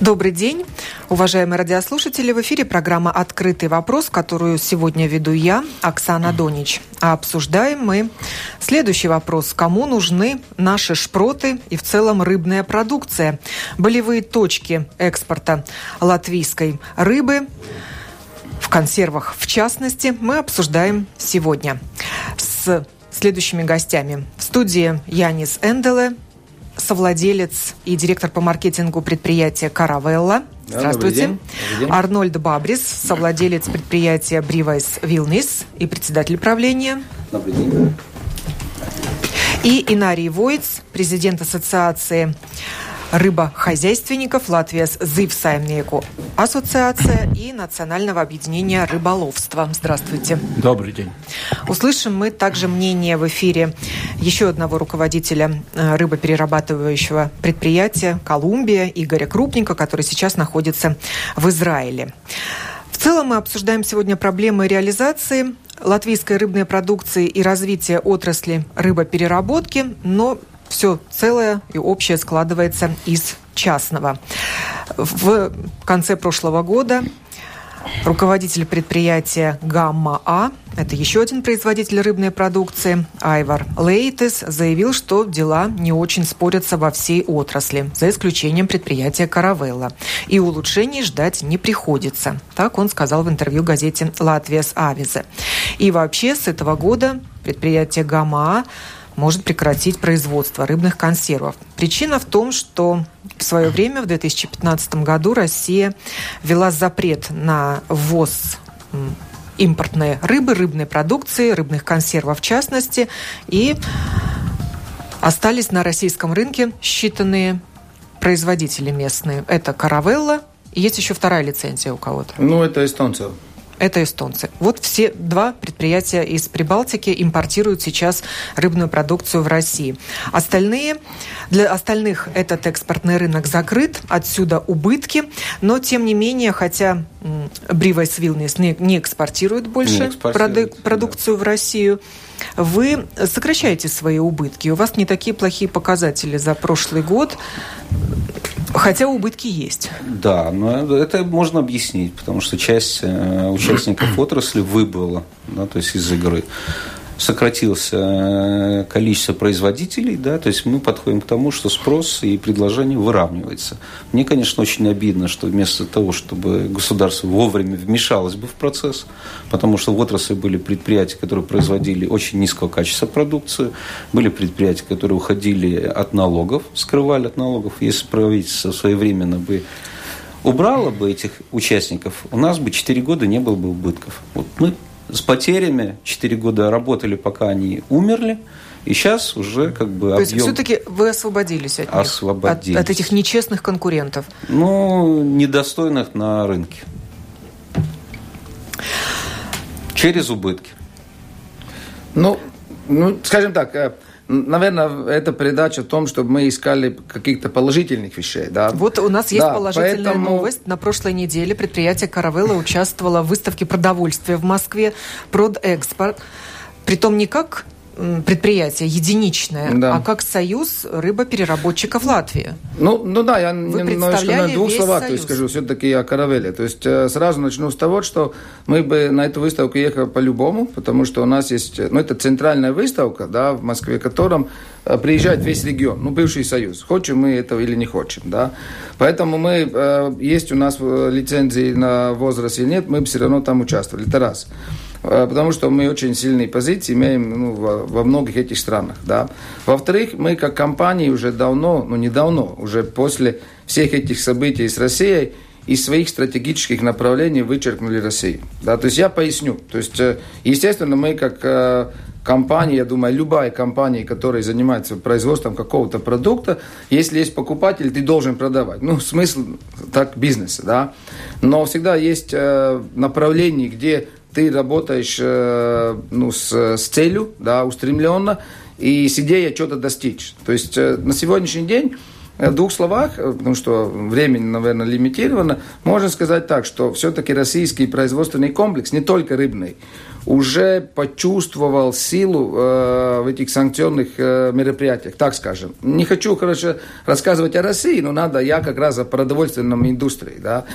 Добрый 0.00 0.30
день, 0.30 0.66
уважаемые 1.08 1.56
радиослушатели. 1.56 2.30
В 2.30 2.42
эфире 2.42 2.66
программа 2.66 3.10
«Открытый 3.10 3.70
вопрос», 3.70 4.10
которую 4.10 4.58
сегодня 4.58 5.06
веду 5.06 5.32
я, 5.32 5.64
Оксана 5.80 6.34
Донич. 6.34 6.82
А 7.00 7.14
обсуждаем 7.14 7.78
мы 7.80 8.10
следующий 8.60 9.08
вопрос. 9.08 9.54
Кому 9.54 9.86
нужны 9.86 10.42
наши 10.58 10.94
шпроты 10.94 11.60
и 11.70 11.76
в 11.76 11.82
целом 11.82 12.22
рыбная 12.22 12.62
продукция? 12.62 13.40
Болевые 13.78 14.20
точки 14.20 14.86
экспорта 14.98 15.64
латвийской 15.98 16.78
рыбы 16.96 17.48
в 18.60 18.68
консервах 18.68 19.34
в 19.38 19.46
частности 19.46 20.14
мы 20.20 20.36
обсуждаем 20.36 21.06
сегодня 21.16 21.80
с 22.36 22.84
следующими 23.10 23.62
гостями. 23.62 24.26
В 24.36 24.42
студии 24.42 25.00
Янис 25.06 25.58
Энделе, 25.62 26.16
совладелец 26.86 27.74
и 27.84 27.96
директор 27.96 28.30
по 28.30 28.40
маркетингу 28.40 29.02
предприятия 29.02 29.68
«Каравелла». 29.68 30.44
Здравствуйте. 30.68 30.92
Добрый 30.92 31.12
день. 31.12 31.38
Добрый 31.70 31.80
день. 31.80 31.88
Арнольд 31.90 32.36
Бабрис, 32.38 32.86
совладелец 32.86 33.64
предприятия 33.64 34.40
«Бривайс 34.40 35.00
Вилнис» 35.02 35.64
и 35.78 35.86
председатель 35.86 36.38
правления. 36.38 37.02
Добрый 37.32 37.54
день. 37.54 37.94
И 39.64 39.84
Инарий 39.88 40.28
Войц, 40.28 40.80
президент 40.92 41.42
ассоциации 41.42 42.34
рыбохозяйственников 43.12 44.48
Латвия 44.48 44.86
с 44.86 44.98
Зивсаймнеку 45.00 46.04
ассоциация 46.36 47.30
и 47.34 47.52
Национального 47.52 48.20
объединения 48.20 48.84
рыболовства. 48.84 49.68
Здравствуйте. 49.72 50.38
Добрый 50.56 50.92
день. 50.92 51.10
Услышим 51.68 52.14
мы 52.14 52.30
также 52.30 52.68
мнение 52.68 53.16
в 53.16 53.26
эфире 53.26 53.74
еще 54.18 54.48
одного 54.48 54.78
руководителя 54.78 55.62
э, 55.74 55.96
рыбоперерабатывающего 55.96 57.30
предприятия 57.42 58.18
«Колумбия» 58.24 58.86
Игоря 58.86 59.26
Крупника, 59.26 59.74
который 59.74 60.02
сейчас 60.02 60.36
находится 60.36 60.96
в 61.36 61.48
Израиле. 61.48 62.12
В 62.90 62.98
целом 62.98 63.28
мы 63.28 63.36
обсуждаем 63.36 63.84
сегодня 63.84 64.16
проблемы 64.16 64.68
реализации 64.68 65.54
латвийской 65.80 66.38
рыбной 66.38 66.64
продукции 66.64 67.26
и 67.26 67.42
развития 67.42 67.98
отрасли 67.98 68.64
рыбопереработки, 68.74 69.94
но 70.02 70.38
все 70.68 70.98
целое 71.10 71.60
и 71.72 71.78
общее 71.78 72.18
складывается 72.18 72.90
из 73.04 73.36
частного. 73.54 74.18
В 74.96 75.52
конце 75.84 76.16
прошлого 76.16 76.62
года 76.62 77.02
руководитель 78.04 78.66
предприятия 78.66 79.58
«Гамма-А», 79.62 80.50
это 80.76 80.94
еще 80.94 81.22
один 81.22 81.42
производитель 81.42 82.00
рыбной 82.00 82.30
продукции, 82.30 83.06
Айвар 83.20 83.64
Лейтес, 83.78 84.44
заявил, 84.46 84.92
что 84.92 85.24
дела 85.24 85.68
не 85.68 85.92
очень 85.92 86.24
спорятся 86.24 86.76
во 86.76 86.90
всей 86.90 87.22
отрасли, 87.22 87.90
за 87.94 88.10
исключением 88.10 88.66
предприятия 88.66 89.26
«Каравелла». 89.26 89.92
И 90.26 90.38
улучшений 90.38 91.02
ждать 91.02 91.42
не 91.42 91.56
приходится. 91.58 92.38
Так 92.54 92.78
он 92.78 92.90
сказал 92.90 93.22
в 93.22 93.28
интервью 93.28 93.62
газете 93.62 94.12
«Латвия 94.18 94.62
с 94.62 94.72
Авизе». 94.76 95.24
И 95.78 95.90
вообще 95.90 96.34
с 96.34 96.46
этого 96.46 96.76
года 96.76 97.20
предприятие 97.42 98.04
«Гамма-А» 98.04 98.64
может 99.16 99.44
прекратить 99.44 99.98
производство 99.98 100.66
рыбных 100.66 100.96
консервов. 100.96 101.56
Причина 101.76 102.18
в 102.18 102.24
том, 102.24 102.52
что 102.52 103.04
в 103.36 103.42
свое 103.42 103.70
время, 103.70 104.02
в 104.02 104.06
2015 104.06 104.96
году, 104.96 105.34
Россия 105.34 105.94
ввела 106.42 106.70
запрет 106.70 107.30
на 107.30 107.82
ввоз 107.88 108.58
импортной 109.58 110.18
рыбы, 110.22 110.54
рыбной 110.54 110.86
продукции, 110.86 111.50
рыбных 111.50 111.84
консервов 111.84 112.38
в 112.38 112.42
частности, 112.42 113.08
и 113.48 113.74
остались 115.20 115.72
на 115.72 115.82
российском 115.82 116.32
рынке 116.32 116.72
считанные 116.82 117.58
производители 118.20 118.90
местные. 118.90 119.44
Это 119.48 119.72
«Каравелла», 119.72 120.42
есть 120.72 120.98
еще 120.98 121.14
вторая 121.14 121.42
лицензия 121.42 121.92
у 121.92 121.96
кого-то. 121.96 122.34
Ну, 122.36 122.62
это 122.62 122.84
эстонцев 122.84 123.32
это 123.78 124.02
эстонцы. 124.02 124.50
Вот 124.60 124.78
все 124.78 125.10
два 125.10 125.52
предприятия 125.52 126.22
из 126.22 126.48
Прибалтики 126.48 127.14
импортируют 127.16 127.82
сейчас 127.82 128.22
рыбную 128.56 128.88
продукцию 128.88 129.42
в 129.42 129.46
России. 129.46 129.96
Остальные, 130.32 130.96
для 131.50 131.72
остальных 131.72 132.28
этот 132.34 132.66
экспортный 132.66 133.16
рынок 133.16 133.46
закрыт, 133.46 134.00
отсюда 134.08 134.58
убытки, 134.58 135.24
но 135.60 135.78
тем 135.78 136.04
не 136.04 136.14
менее, 136.14 136.52
хотя 136.52 137.04
Бривайс 137.68 138.18
Вилнес 138.18 138.58
не, 138.58 138.76
не 138.78 138.98
экспортирует 138.98 139.66
больше 139.66 140.00
не 140.00 140.08
экспортирует, 140.08 140.82
продукцию 140.82 141.36
да. 141.36 141.40
в 141.40 141.42
Россию, 141.42 142.00
вы 142.56 143.06
сокращаете 143.26 143.88
свои 143.88 144.18
убытки. 144.18 144.68
У 144.68 144.74
вас 144.74 144.96
не 144.96 145.06
такие 145.06 145.34
плохие 145.34 145.68
показатели 145.68 146.36
за 146.36 146.54
прошлый 146.54 147.02
год. 147.02 147.36
Хотя 148.74 149.06
убытки 149.08 149.46
есть. 149.46 149.90
Да, 150.06 150.50
но 150.50 150.96
это 150.96 151.24
можно 151.24 151.60
объяснить, 151.60 152.14
потому 152.14 152.40
что 152.40 152.58
часть 152.58 152.98
э, 153.02 153.48
участников 153.48 154.18
отрасли 154.18 154.60
выбыла, 154.60 155.22
да, 155.46 155.66
то 155.66 155.78
есть 155.78 155.94
из 155.94 156.10
игры 156.12 156.44
сократилось 157.18 157.90
э, 157.92 158.84
количество 158.88 159.32
производителей, 159.32 160.16
да, 160.16 160.38
то 160.38 160.48
есть 160.48 160.66
мы 160.66 160.80
подходим 160.80 161.20
к 161.20 161.26
тому, 161.26 161.50
что 161.50 161.68
спрос 161.68 162.22
и 162.22 162.36
предложение 162.36 162.98
выравнивается. 162.98 163.78
Мне, 164.12 164.24
конечно, 164.24 164.62
очень 164.62 164.88
обидно, 164.88 165.28
что 165.28 165.46
вместо 165.46 165.86
того, 165.86 166.12
чтобы 166.12 166.68
государство 166.68 167.26
вовремя 167.26 167.76
вмешалось 167.76 168.34
бы 168.34 168.46
в 168.46 168.52
процесс, 168.52 169.06
потому 169.50 169.78
что 169.78 169.94
в 169.94 170.00
отрасли 170.00 170.34
были 170.34 170.58
предприятия, 170.58 171.16
которые 171.16 171.44
производили 171.44 172.06
очень 172.06 172.38
низкого 172.38 172.68
качества 172.68 173.06
продукцию, 173.06 173.72
были 174.12 174.28
предприятия, 174.28 174.84
которые 174.86 175.16
уходили 175.16 175.76
от 175.76 176.12
налогов, 176.12 176.64
скрывали 176.74 177.26
от 177.26 177.36
налогов. 177.36 177.74
Если 177.80 178.06
правительство 178.06 178.72
своевременно 178.72 179.38
бы 179.38 179.62
убрало 180.44 180.90
бы 180.90 181.10
этих 181.10 181.32
участников, 181.50 182.26
у 182.30 182.38
нас 182.38 182.58
бы 182.58 182.70
4 182.70 183.00
года 183.02 183.26
не 183.26 183.40
было 183.40 183.56
бы 183.56 183.70
убытков. 183.70 184.22
Вот 184.34 184.46
мы 184.58 184.74
с 185.10 185.20
потерями. 185.20 185.96
Четыре 186.04 186.36
года 186.36 186.70
работали, 186.70 187.16
пока 187.16 187.48
они 187.48 187.82
умерли. 187.88 188.38
И 188.84 188.94
сейчас 188.94 189.36
уже 189.36 189.72
как 189.72 189.88
бы 189.88 190.10
То 190.10 190.16
объем... 190.16 190.28
есть 190.28 190.40
все-таки 190.40 190.80
вы 190.86 191.08
освободились 191.08 191.80
от 191.80 191.86
них? 191.86 191.94
Освободились. 191.94 192.76
От, 192.76 192.84
от 192.84 192.90
этих 192.90 193.10
нечестных 193.10 193.62
конкурентов? 193.62 194.26
Ну, 194.48 195.22
недостойных 195.24 196.14
на 196.14 196.46
рынке. 196.46 196.82
Через 199.94 200.30
убытки. 200.30 200.70
Ну, 202.14 202.38
ну, 202.88 203.18
скажем 203.24 203.52
так, 203.52 203.74
э, 203.74 203.92
Наверное, 204.28 205.06
это 205.06 205.32
передача 205.32 205.82
о 205.82 205.84
том, 205.84 206.06
чтобы 206.06 206.30
мы 206.30 206.48
искали 206.48 206.98
каких-то 207.08 207.48
положительных 207.48 208.16
вещей. 208.16 208.48
Да? 208.50 208.70
Вот 208.70 208.98
у 208.98 209.08
нас 209.08 209.30
есть 209.30 209.44
да, 209.44 209.54
положительная 209.54 210.04
поэтому... 210.04 210.30
новость. 210.30 210.66
На 210.66 210.76
прошлой 210.76 211.12
неделе 211.12 211.54
предприятие 211.54 212.08
«Каравелла» 212.08 212.54
участвовало 212.54 213.22
в 213.22 213.28
выставке 213.28 213.66
продовольствия 213.66 214.36
в 214.36 214.44
Москве 214.44 214.94
«Продэкспорт». 215.30 216.18
Притом 216.84 217.16
не 217.16 217.26
как 217.26 217.64
предприятие 217.96 218.88
единичное, 218.88 219.72
да. 219.74 219.96
а 219.96 220.00
как 220.00 220.20
союз 220.20 220.86
рыбопереработчиков 220.90 222.04
Латвии. 222.04 222.54
Ну, 222.78 223.02
ну 223.04 223.22
да, 223.22 223.38
я 223.38 223.52
Вы 223.52 223.82
немножко 223.82 224.36
на 224.36 224.48
двух 224.48 224.70
словах 224.70 225.06
то 225.06 225.12
есть, 225.12 225.24
скажу 225.24 225.48
все-таки 225.48 225.92
о 225.92 226.04
каравеле. 226.04 226.52
То 226.52 226.64
есть 226.64 226.84
э, 226.84 227.08
сразу 227.08 227.40
начну 227.40 227.70
с 227.70 227.76
того, 227.76 228.02
что 228.02 228.34
мы 228.66 228.82
бы 228.82 229.10
на 229.10 229.24
эту 229.24 229.40
выставку 229.40 229.78
ехали 229.78 230.06
по-любому, 230.06 230.66
потому 230.66 231.04
что 231.04 231.22
у 231.22 231.26
нас 231.26 231.50
есть, 231.50 231.78
ну 231.78 231.98
это 231.98 232.14
центральная 232.14 232.72
выставка, 232.72 233.26
да, 233.26 233.52
в 233.52 233.62
Москве, 233.62 233.98
в 233.98 234.02
котором 234.02 234.48
э, 234.84 234.98
приезжает 234.98 235.42
весь 235.44 235.64
регион, 235.64 236.02
ну 236.02 236.10
бывший 236.10 236.44
союз, 236.44 236.82
хочем 236.82 237.18
мы 237.18 237.30
этого 237.30 237.60
или 237.60 237.74
не 237.74 237.86
хочем, 237.86 238.22
да. 238.26 238.52
Поэтому 238.98 239.38
мы, 239.38 239.70
э, 239.72 240.14
есть 240.20 240.52
у 240.52 240.54
нас 240.54 240.78
лицензии 240.80 241.72
на 241.72 242.12
возраст 242.12 242.58
или 242.58 242.66
нет, 242.66 242.88
мы 242.88 243.00
бы 243.00 243.06
все 243.06 243.20
равно 243.20 243.40
там 243.40 243.62
участвовали, 243.62 244.06
это 244.06 244.18
раз. 244.18 244.48
Э, 245.06 245.26
потому 245.28 245.52
что 245.52 245.70
мы 245.70 245.88
очень 245.88 246.14
сильные 246.14 246.48
позиции 246.48 246.92
имеем 246.92 247.30
ну, 247.30 247.52
во, 247.52 247.86
во 247.86 248.04
многих 248.04 248.36
этих 248.36 248.58
странах. 248.58 248.96
Да. 249.04 249.28
Во-вторых, 249.64 250.14
мы 250.14 250.34
как 250.36 250.56
компания 250.56 251.10
уже 251.10 251.30
давно, 251.30 251.84
ну 251.84 251.96
не 251.96 252.08
давно, 252.08 252.56
уже 252.58 252.82
после 252.82 253.40
всех 253.66 253.94
этих 253.94 254.18
событий 254.18 254.68
с 254.68 254.78
Россией, 254.78 255.32
из 255.66 255.84
своих 255.84 256.08
стратегических 256.08 256.80
направлений 256.80 257.42
вычеркнули 257.42 257.98
Россию. 257.98 258.40
Да, 258.62 258.76
то 258.76 258.84
есть 258.84 258.98
я 258.98 259.08
поясню. 259.08 259.58
То 259.70 259.78
есть, 259.78 259.98
э, 259.98 260.18
естественно, 260.44 260.94
мы 260.94 261.14
как 261.14 261.40
э, 261.42 261.90
компания, 262.22 262.76
я 262.76 262.84
думаю, 262.84 263.12
любая 263.12 263.50
компания, 263.50 264.04
которая 264.04 264.42
занимается 264.42 264.94
производством 264.94 265.56
какого-то 265.56 265.98
продукта, 265.98 266.60
если 266.88 267.18
есть 267.18 267.34
покупатель, 267.34 267.90
ты 267.90 268.02
должен 268.02 268.36
продавать. 268.36 268.80
Ну, 268.80 269.00
смысл 269.00 269.44
так 269.92 270.16
бизнеса, 270.16 270.62
да. 270.64 270.92
Но 271.42 271.64
всегда 271.64 271.96
есть 271.96 272.32
направление, 272.32 273.68
где 273.68 274.08
ты 274.36 274.50
работаешь 274.50 275.16
э, 275.18 275.96
ну, 276.10 276.30
с, 276.30 276.52
с 276.52 276.88
целью, 276.88 277.32
да, 277.38 277.64
устремленно, 277.64 278.40
и 278.76 279.08
с 279.08 279.18
идеей 279.18 279.54
что-то 279.54 279.76
достичь. 279.76 280.34
То 280.44 280.52
есть 280.52 280.76
э, 280.76 280.98
на 280.98 281.14
сегодняшний 281.14 281.66
день 281.66 281.96
в 282.36 282.52
двух 282.52 282.70
словах, 282.70 283.18
э, 283.18 283.32
потому 283.32 283.54
что 283.54 283.86
времени, 283.86 284.44
наверное, 284.44 284.84
лимитировано, 284.84 285.60
можно 285.84 286.10
сказать 286.10 286.46
так, 286.48 286.66
что 286.66 286.92
все-таки 286.92 287.32
российский 287.32 287.86
производственный 287.86 288.50
комплекс, 288.50 288.92
не 288.92 289.00
только 289.00 289.38
рыбный, 289.38 289.76
уже 290.26 290.82
почувствовал 290.82 291.94
силу 291.94 292.58
э, 292.58 293.20
в 293.22 293.28
этих 293.28 293.48
санкционных 293.48 294.08
э, 294.18 294.50
мероприятиях, 294.52 295.14
так 295.16 295.34
скажем. 295.34 295.74
Не 295.80 296.04
хочу, 296.04 296.36
короче, 296.36 296.76
рассказывать 297.06 297.56
о 297.56 297.62
России, 297.62 298.02
но 298.02 298.12
надо, 298.12 298.40
я 298.40 298.60
как 298.60 298.76
раз 298.76 298.98
о 298.98 299.06
продовольственном 299.06 299.88
индустрии, 299.88 300.38
да. 300.38 300.66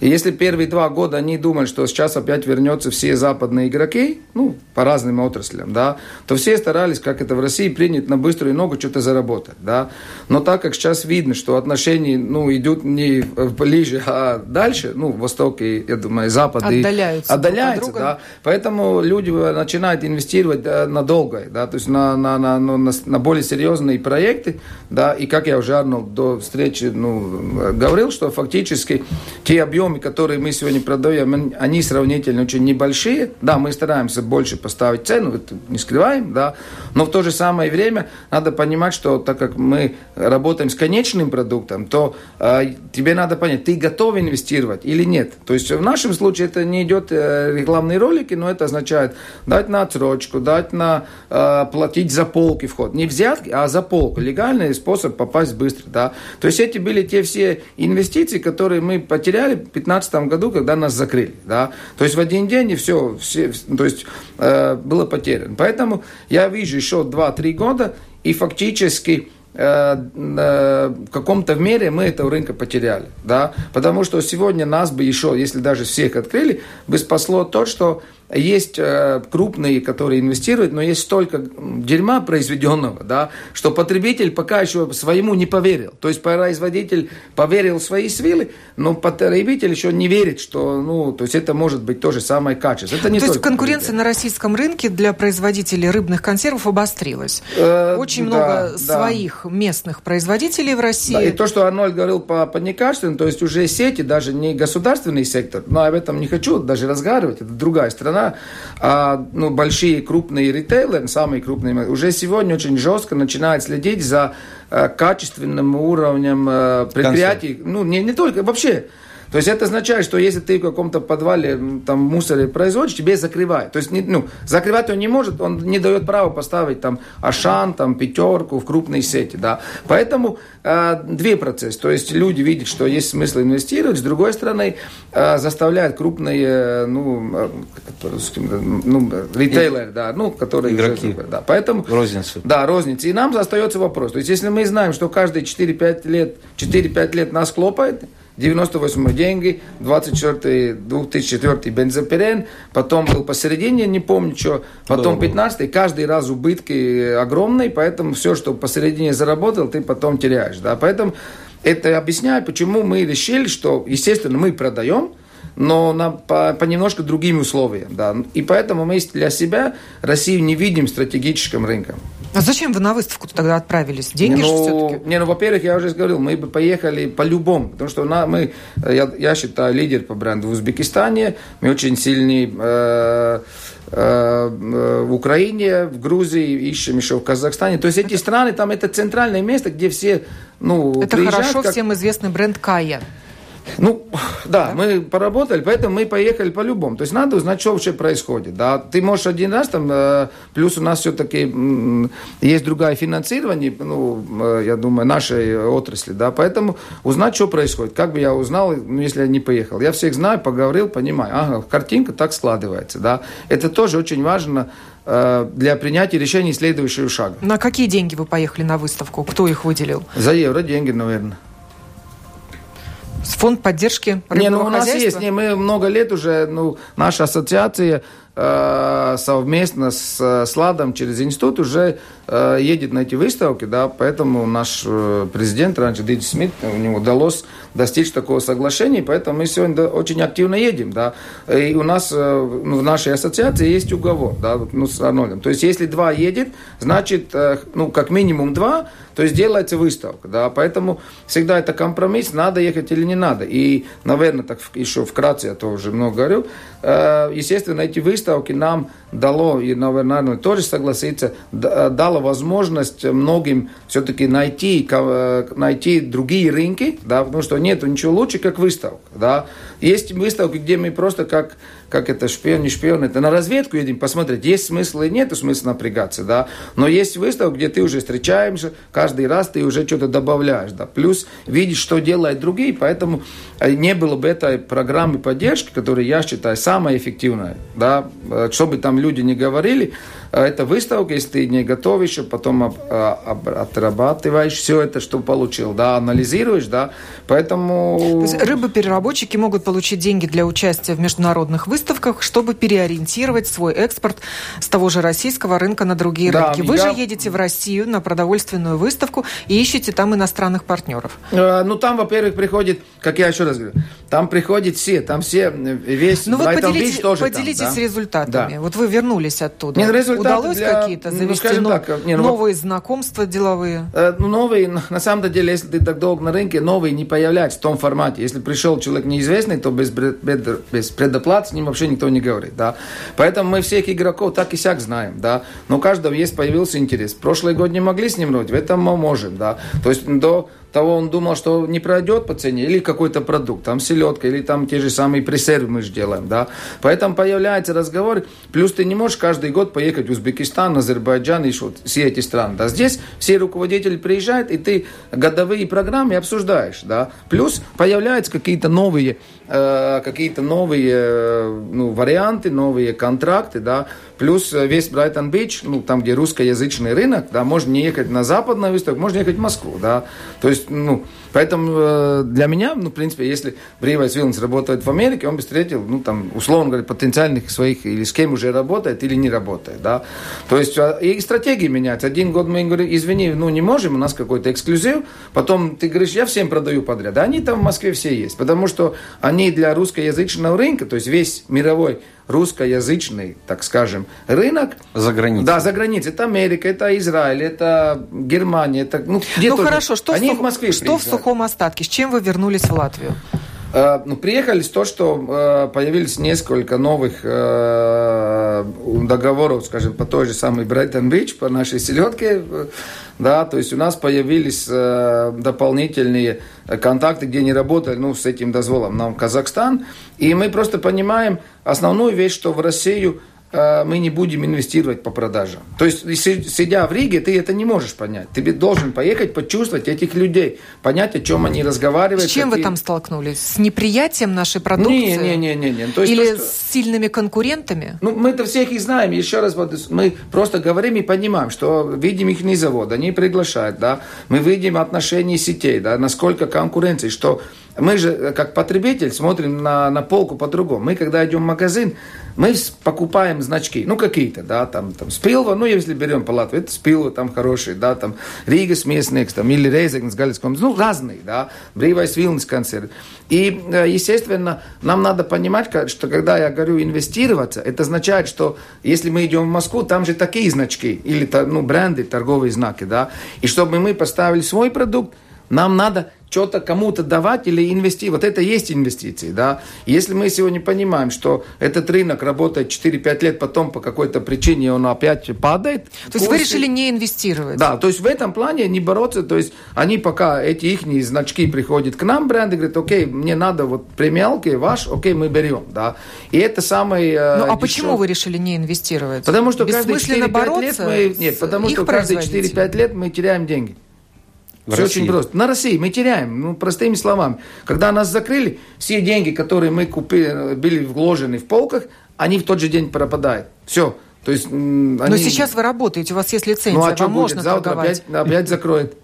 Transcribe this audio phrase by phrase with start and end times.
[0.00, 4.56] И если первые два года они думали, что сейчас опять вернется все западные игроки, ну,
[4.74, 5.96] по разным отраслям, да,
[6.26, 9.90] то все старались, как это в России, принять на быструю ногу что-то заработать, да.
[10.28, 15.62] Но так как сейчас видно, что отношения, ну, идут не ближе, а дальше, ну, Восток
[15.62, 18.18] и, я думаю, Запад отдаляются, и, отдаляются да.
[18.42, 23.98] Поэтому люди начинают инвестировать надолго, да, то есть на, на, на, на, на более серьезные
[23.98, 24.60] проекты,
[24.90, 29.04] да, и как я уже, Арнольд, до встречи, ну, говорил, что фактически
[29.44, 33.30] те объемы объемы, которые мы сегодня продаем, они сравнительно очень небольшие.
[33.42, 36.54] Да, мы стараемся больше поставить цену, это не скрываем, да,
[36.94, 41.30] но в то же самое время надо понимать, что так как мы работаем с конечным
[41.30, 45.32] продуктом, то э, тебе надо понять, ты готов инвестировать или нет.
[45.46, 49.14] То есть в нашем случае это не идет э, рекламные ролики, но это означает
[49.46, 52.94] дать на отсрочку, дать на э, платить за полки вход.
[52.94, 54.20] Не взятки, а за полку.
[54.20, 56.12] Легальный способ попасть быстро, да.
[56.40, 61.34] То есть эти были те все инвестиции, которые мы потеряли 2015 году, когда нас закрыли.
[61.44, 61.72] Да?
[61.98, 64.06] То есть в один день и все, все то есть,
[64.38, 65.54] э, было потеряно.
[65.56, 72.30] Поэтому я вижу еще 2-3 года, и фактически э, э, в каком-то мере мы этого
[72.30, 73.06] рынка потеряли.
[73.24, 73.52] Да?
[73.72, 78.78] Потому что сегодня нас бы еще, если даже всех открыли, бы спасло то, что есть
[78.78, 85.34] э, крупные, которые инвестируют, но есть столько дерьма произведенного, да, что потребитель пока еще своему
[85.34, 85.92] не поверил.
[86.00, 91.24] То есть производитель поверил в свои свилы, но потребитель еще не верит, что, ну, то
[91.24, 92.96] есть это может быть то же самое качество.
[92.96, 97.42] Это не то есть конкуренция на российском рынке для производителей рыбных консервов обострилась.
[97.56, 98.78] Э, Очень да, много да.
[98.78, 101.14] своих местных производителей в России.
[101.14, 104.54] Да, и то, что Арнольд говорил по, по некачественным, то есть уже сети, даже не
[104.54, 108.34] государственный сектор, но об этом не хочу даже разговаривать, это другая страна страна,
[108.80, 114.34] а, ну, большие крупные ритейлеры, самые крупные, уже сегодня очень жестко начинают следить за
[114.70, 117.60] а, качественным уровнем а, предприятий.
[117.64, 118.86] Ну, не, не только, вообще
[119.34, 123.72] то есть это означает, что если ты в каком-то подвале там мусоре производишь, тебе закрывают.
[123.72, 127.74] То есть не, ну, закрывать он не может, он не дает права поставить там Ашан,
[127.74, 129.36] там пятерку в крупной сети.
[129.36, 129.60] Да.
[129.88, 131.80] Поэтому э, две процесса.
[131.80, 134.76] То есть люди видят, что есть смысл инвестировать, с другой стороны
[135.10, 137.48] э, заставляют крупные ну, э,
[138.40, 140.76] ну, ритейлеры, да, ну, которые...
[140.76, 141.08] Игроки.
[141.08, 141.42] Уже, да.
[141.44, 142.40] Поэтому, розницу.
[142.44, 143.08] Да, розница.
[143.08, 144.12] И нам остается вопрос.
[144.12, 148.04] То есть если мы знаем, что каждые 4-5 лет, 4-5 лет нас хлопает,
[148.36, 156.28] 98 деньги, 24 2004 бензопирен, потом был посередине, не помню что, потом 15 каждый раз
[156.28, 161.14] убытки огромные, поэтому все, что посередине заработал, ты потом теряешь, да, поэтому
[161.62, 165.12] это объясняет, почему мы решили, что, естественно, мы продаем,
[165.56, 167.94] но на, по, по немножко другим условиям.
[167.94, 168.16] Да.
[168.34, 171.96] И поэтому мы для себя Россию не видим стратегическим рынком.
[172.34, 174.10] А зачем вы на выставку тогда отправились?
[174.12, 175.08] Деньги ну, же все-таки?
[175.08, 179.10] Не, ну, во-первых, я уже говорил, мы бы поехали по-любому, потому что на, мы, я,
[179.18, 183.40] я считаю, лидер по бренду в Узбекистане, мы очень сильный э,
[183.92, 184.48] э,
[185.04, 187.78] в Украине, в Грузии, ищем еще в Казахстане.
[187.78, 190.22] То есть эти страны, там это центральное место, где все
[190.58, 191.72] ну, Это хорошо как...
[191.72, 193.00] всем известный бренд Кая.
[193.78, 194.06] Ну,
[194.44, 196.96] да, да, мы поработали, поэтому мы поехали по-любому.
[196.96, 198.54] То есть надо узнать, что вообще происходит.
[198.54, 198.78] Да.
[198.78, 201.52] Ты можешь один раз там, э, плюс у нас все-таки
[202.40, 207.94] есть другое финансирование, ну, э, я думаю, нашей отрасли, да, поэтому узнать, что происходит.
[207.94, 209.80] Как бы я узнал, ну, если я не поехал.
[209.80, 211.32] Я всех знаю, поговорил, понимаю.
[211.34, 213.20] Ага, картинка так складывается, да.
[213.48, 214.70] Это тоже очень важно
[215.06, 217.36] э, для принятия решений следующего шага.
[217.40, 219.24] На какие деньги вы поехали на выставку?
[219.24, 220.02] Кто их выделил?
[220.16, 221.38] За евро деньги, наверное.
[223.24, 227.24] Фонд поддержки рыбного не, ну, у нас есть, не, мы много лет уже, ну, наша
[227.24, 228.02] ассоциация
[228.36, 234.82] совместно с, с ЛАДом через институт уже э, едет на эти выставки, да, поэтому наш
[234.84, 240.20] э, президент раньше Дидж Смит, у него удалось достичь такого соглашения, поэтому мы сегодня очень
[240.20, 241.14] активно едем, да,
[241.48, 245.62] и у нас э, в нашей ассоциации есть уговор, да, ну, с Арнольдом, то есть
[245.62, 246.48] если два едет,
[246.80, 252.32] значит, э, ну, как минимум два, то есть делается выставка, да, поэтому всегда это компромисс,
[252.32, 253.44] надо ехать или не надо.
[253.44, 256.73] И, наверное, так еще вкратце, я тоже много говорю, э,
[257.34, 265.46] естественно, эти выставки нам дало, и, наверное, тоже согласиться, дало возможность многим все-таки найти, э,
[265.56, 269.46] найти другие рынки, да, потому что нет ничего лучше, как выставка, да.
[269.84, 271.56] Есть выставки, где мы просто как
[271.90, 275.68] как это шпион, не шпион, это на разведку едем посмотреть, есть смысл или нет смысла
[275.68, 276.48] напрягаться, да.
[276.74, 280.86] Но есть выставка, где ты уже встречаемся, каждый раз ты уже что-то добавляешь, да.
[280.86, 283.22] Плюс видишь, что делают другие, поэтому
[283.60, 288.10] э, не было бы этой программы поддержки, которую я считаю самой самое эффективное, да,
[288.50, 289.92] чтобы там люди не говорили,
[290.40, 295.20] это выставка, если ты не готовишь, а потом об, а, об, отрабатываешь все это, что
[295.20, 296.90] получил, да, анализируешь, да,
[297.26, 297.98] поэтому...
[297.98, 304.18] То есть рыбопереработчики могут получить деньги для участия в международных выставках, чтобы переориентировать свой экспорт
[304.60, 306.66] с того же российского рынка на другие да, рынки.
[306.66, 306.82] Вы я...
[306.82, 311.18] же едете в Россию на продовольственную выставку и ищете там иностранных партнеров.
[311.30, 313.74] Э, ну, там, во-первых, приходит, как я еще раз говорю,
[314.10, 317.80] там приходят все, там все, весь ну, вот поделитесь, тоже поделитесь там, да?
[317.80, 318.54] результатами.
[318.54, 318.60] Да.
[318.60, 319.80] Вот вы вернулись оттуда.
[319.80, 323.86] Нет, результат удалось для, какие-то ну, завести ну, так, не, ну, новые вот, знакомства деловые?
[323.92, 327.58] Э, ну, новые, на самом деле, если ты так долго на рынке, новые не появляются
[327.58, 328.22] в том формате.
[328.22, 332.56] Если пришел человек неизвестный, то без, без, без предоплаты с ним вообще никто не говорит,
[332.56, 332.76] да.
[333.16, 335.42] Поэтому мы всех игроков так и сяк знаем, да.
[335.68, 337.14] Но у каждого есть появился интерес.
[337.14, 339.58] Прошлый год не могли с ним работать, в этом мы можем, да.
[339.82, 343.80] То есть до того он думал, что не пройдет по цене, или какой-то продукт, там
[343.80, 346.48] селедка, или там те же самые пресервы мы же делаем, да.
[346.82, 351.76] Поэтому появляется разговор, плюс ты не можешь каждый год поехать в Узбекистан, Азербайджан и вот
[351.84, 352.68] все эти страны, да.
[352.68, 357.12] Здесь все руководители приезжают, и ты годовые программы обсуждаешь, да.
[357.30, 359.16] Плюс появляются какие-то новые
[359.46, 363.86] какие-то новые э, ну, варианты, новые контракты, да,
[364.16, 368.72] плюс э, весь Брайтон-Бич, ну, там, где русскоязычный рынок, да, можно не ехать на западную
[368.72, 370.04] выставку, можно ехать в Москву, да,
[370.40, 375.26] то есть, ну, Поэтому для меня, ну, в принципе, если Бривайс Вилнс работает в Америке,
[375.26, 379.16] он бы встретил, ну, там, условно говоря, потенциальных своих, или с кем уже работает, или
[379.16, 380.04] не работает, да.
[380.48, 382.06] То есть, а, и стратегии меняются.
[382.06, 385.02] Один год мы говорим, извини, ну, не можем, у нас какой-то эксклюзив.
[385.32, 387.18] Потом ты говоришь, я всем продаю подряд.
[387.18, 388.36] А они там в Москве все есть.
[388.36, 394.76] Потому что они для русскоязычного рынка, то есть весь мировой русскоязычный, так скажем, рынок.
[394.94, 395.46] За границей.
[395.46, 396.12] Да, за границей.
[396.12, 398.82] Это Америка, это Израиль, это Германия.
[398.82, 400.38] Это, ну, где ну хорошо, что, Они в, сух...
[400.38, 401.84] в Москве что в сухом остатке?
[401.84, 403.14] С чем вы вернулись в Латвию?
[403.74, 408.64] Uh, ну, приехали с то, что uh, появились несколько новых uh,
[409.04, 412.44] договоров, скажем, по той же самой Брайтон-Бич, по нашей селедке,
[413.18, 416.40] да, то есть у нас появились дополнительные
[416.80, 418.96] контакты, где не работали, ну, с этим дозволом.
[418.96, 419.86] Нам Казахстан,
[420.18, 425.10] и мы просто понимаем основную вещь, что в Россию Э, мы не будем инвестировать по
[425.10, 425.62] продажам.
[425.78, 428.28] То есть, сидя в Риге, ты это не можешь понять.
[428.34, 432.30] Ты должен поехать, почувствовать этих людей, понять, о чем они разговаривают.
[432.30, 432.62] С чем какие...
[432.62, 433.38] вы там столкнулись?
[433.38, 434.94] С неприятием нашей продукции?
[434.94, 435.70] Не, не, не, не.
[435.70, 435.86] не.
[435.86, 436.46] То есть Или то, что...
[436.46, 437.98] с сильными конкурентами?
[438.00, 439.12] Ну, мы-то всех их знаем.
[439.12, 439.56] Еще раз,
[439.90, 444.00] мы просто говорим и понимаем, что видим их не завод, они приглашают, да.
[444.28, 447.40] Мы видим отношения сетей, да, насколько конкуренции, что
[447.78, 450.84] мы же, э, как потребитель, смотрим на, на полку по-другому.
[450.84, 451.96] Мы, когда идем в магазин,
[452.36, 457.10] мы покупаем значки, ну, какие-то, да, там, там, Спилва, ну, если берем по это Спилва,
[457.10, 462.44] там, хороший, да, там, Ригас Местникс, там, или Рейзекнс, Галицком, ну, разные, да, Бривайс Вилнс
[462.44, 462.90] концерт.
[463.28, 469.10] И, э, естественно, нам надо понимать, что когда я говорю инвестироваться, это означает, что если
[469.10, 473.10] мы идем в Москву, там же такие значки, или, ну, бренды, торговые знаки, да,
[473.42, 475.14] и чтобы мы поставили свой продукт,
[475.50, 478.22] нам надо что-то кому-то давать или инвестировать.
[478.22, 479.60] Вот это и есть инвестиции, да.
[479.86, 484.84] Если мы сегодня понимаем, что этот рынок работает 4-5 лет, потом по какой-то причине он
[484.86, 485.84] опять падает.
[486.10, 487.56] То есть вы решили не инвестировать?
[487.56, 491.46] Да, то есть в этом плане не бороться, то есть они пока эти их значки
[491.46, 495.94] приходят к нам, бренды, говорят, окей, мне надо вот премиалки ваш, окей, мы берем, да.
[496.32, 497.60] И это самый э, Ну а дешев...
[497.60, 499.24] почему вы решили не инвестировать?
[499.24, 501.14] Потому что каждые 4-5 лет мы...
[501.16, 503.76] Нет, потому что каждые 4-5 лет мы теряем деньги.
[504.66, 505.00] В Все России.
[505.00, 505.36] очень просто.
[505.36, 507.36] На России мы теряем, ну, простыми словами.
[507.64, 511.84] Когда нас закрыли, все деньги, которые мы купили, были вложены в полках,
[512.16, 513.48] они в тот же день пропадают.
[513.66, 513.96] Все.
[514.24, 514.96] То есть, они...
[514.98, 517.14] Но сейчас вы работаете, у вас есть лицензия, ну, а что будет?
[517.14, 518.02] можно Завтра торговать.
[518.08, 518.96] опять, опять закроет.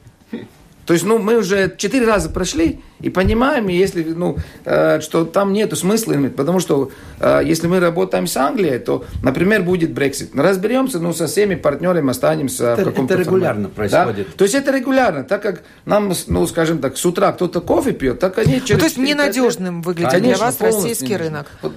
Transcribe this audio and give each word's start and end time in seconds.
То 0.87 0.95
есть, 0.95 1.05
ну, 1.05 1.19
мы 1.19 1.37
уже 1.37 1.73
четыре 1.77 2.07
раза 2.07 2.31
прошли 2.31 2.81
и 3.01 3.11
понимаем, 3.11 3.69
если, 3.69 4.03
ну, 4.03 4.39
э, 4.65 5.01
что 5.01 5.25
там 5.25 5.53
нету 5.53 5.77
смысла 5.77 6.15
иметь, 6.15 6.35
потому 6.35 6.59
что 6.59 6.91
э, 7.21 7.43
если 7.45 7.69
мы 7.69 7.81
работаем 7.81 8.27
с 8.27 8.37
Англией, 8.37 8.79
то, 8.79 9.05
например, 9.23 9.63
будет 9.63 9.93
Брексит. 9.93 10.35
Разберемся, 10.35 10.99
ну, 10.99 11.13
со 11.13 11.27
всеми 11.27 11.55
партнерами 11.55 12.11
останемся 12.11 12.73
это, 12.73 12.83
в 12.83 12.85
каком-то 12.87 13.15
Это 13.15 13.23
регулярно 13.23 13.69
формате. 13.69 13.77
происходит. 13.77 14.27
Да? 14.29 14.33
То 14.37 14.45
есть, 14.45 14.55
это 14.55 14.77
регулярно, 14.77 15.25
так 15.25 15.43
как 15.43 15.63
нам, 15.85 16.13
ну, 16.27 16.47
скажем 16.47 16.79
так, 16.79 16.97
с 16.97 17.07
утра 17.07 17.33
кто-то 17.33 17.61
кофе 17.61 17.93
пьет, 17.93 18.19
так 18.19 18.39
они 18.39 18.61
через... 18.61 18.71
Ну, 18.71 18.79
то 18.79 18.85
есть, 18.87 18.99
ненадежным 18.99 19.83
выглядит 19.83 20.11
Конечно, 20.11 20.37
для 20.37 20.45
вас 20.47 20.61
российский 20.61 21.17
рынок. 21.17 21.47
Вот, 21.63 21.73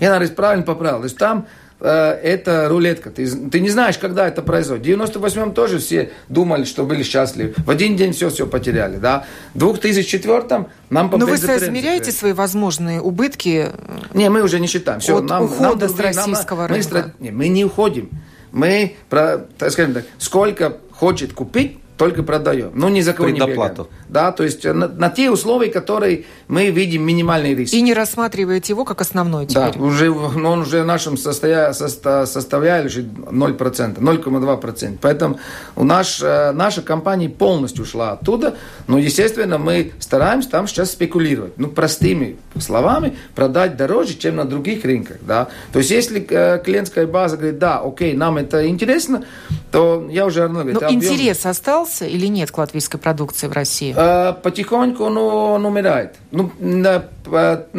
я, 0.00 0.10
наверное, 0.10 0.34
правильно 0.34 0.64
поправил. 0.64 0.98
То 0.98 1.04
есть, 1.04 1.18
там 1.18 1.46
это 1.88 2.68
рулетка. 2.68 3.10
Ты, 3.10 3.26
ты 3.26 3.60
не 3.60 3.70
знаешь, 3.70 3.98
когда 3.98 4.26
это 4.26 4.42
произойдет. 4.42 4.98
В 4.98 5.02
98-м 5.02 5.52
тоже 5.52 5.78
все 5.78 6.10
думали, 6.28 6.64
что 6.64 6.84
были 6.84 7.02
счастливы. 7.02 7.54
В 7.58 7.70
один 7.70 7.96
день 7.96 8.12
все-все 8.12 8.46
потеряли. 8.46 8.96
Да? 8.96 9.26
В 9.54 9.58
2004-м 9.58 10.68
нам 10.90 11.10
Но 11.16 11.26
вы 11.26 11.36
соизмеряете 11.36 12.12
свои 12.12 12.32
возможные 12.32 13.00
убытки? 13.00 13.68
Не, 14.14 14.30
мы 14.30 14.42
уже 14.42 14.60
не 14.60 14.66
считаем. 14.66 15.00
Все, 15.00 15.18
от 15.18 15.24
нам, 15.24 15.44
ухода 15.44 15.86
нам, 15.86 15.96
с 15.96 16.00
российского 16.00 16.62
нам, 16.62 16.70
рынка? 16.70 17.12
Мы, 17.18 17.24
не, 17.24 17.30
мы 17.30 17.48
не 17.48 17.64
уходим. 17.64 18.10
Мы, 18.52 18.96
так 19.08 19.70
скажем 19.70 19.94
так, 19.94 20.04
сколько 20.18 20.78
хочет 20.92 21.32
купить, 21.32 21.78
только 21.96 22.22
продаем. 22.24 22.72
Ну, 22.74 22.88
ни 22.88 23.00
за 23.00 23.12
кого 23.12 23.28
Предоплату. 23.28 23.82
не 23.82 23.88
бегаем. 23.88 23.88
Да, 24.08 24.32
то 24.32 24.42
есть 24.42 24.64
на, 24.64 24.88
на 24.88 25.10
те 25.10 25.30
условия, 25.30 25.70
которые 25.70 26.24
мы 26.48 26.70
видим 26.70 27.02
минимальный 27.02 27.54
риск. 27.54 27.72
И 27.72 27.80
не 27.82 27.94
рассматриваете 27.94 28.72
его 28.72 28.84
как 28.84 29.00
основной 29.00 29.46
теперь? 29.46 29.72
Да, 29.72 29.80
уже, 29.80 30.12
ну, 30.12 30.50
он 30.50 30.60
уже 30.60 30.82
в 30.82 30.86
нашем 30.86 31.16
состоя, 31.16 31.72
состо, 31.72 32.26
составляет 32.26 32.92
0%, 32.92 33.98
0,2%. 33.98 34.98
Поэтому 35.00 35.38
у 35.76 35.84
нас, 35.84 36.20
э, 36.20 36.50
наша 36.52 36.82
компания 36.82 37.28
полностью 37.28 37.84
ушла 37.84 38.12
оттуда. 38.12 38.56
Но, 38.88 38.98
естественно, 38.98 39.58
мы 39.58 39.92
стараемся 40.00 40.50
там 40.50 40.66
сейчас 40.66 40.90
спекулировать. 40.90 41.52
Ну, 41.58 41.68
простыми 41.68 42.36
словами, 42.58 43.16
продать 43.36 43.76
дороже, 43.76 44.14
чем 44.14 44.36
на 44.36 44.44
других 44.44 44.84
рынках. 44.84 45.18
Да? 45.22 45.48
То 45.72 45.78
есть, 45.78 45.90
если 45.92 46.26
э, 46.28 46.60
клиентская 46.64 47.06
база 47.06 47.36
говорит, 47.36 47.58
да, 47.58 47.78
окей, 47.78 48.14
нам 48.14 48.36
это 48.36 48.66
интересно, 48.68 49.24
то 49.70 50.06
я 50.10 50.26
уже 50.26 50.48
говорю, 50.48 50.78
Но 50.80 50.90
интерес 50.90 51.46
остался 51.46 51.83
или 52.00 52.26
нет 52.26 52.50
к 52.50 52.58
латвийской 52.58 52.98
продукции 52.98 53.46
в 53.46 53.52
России? 53.52 53.94
Э, 53.96 54.32
потихоньку 54.32 55.04
он, 55.04 55.16
он 55.18 55.66
умирает. 55.66 56.16
Ну, 56.30 56.50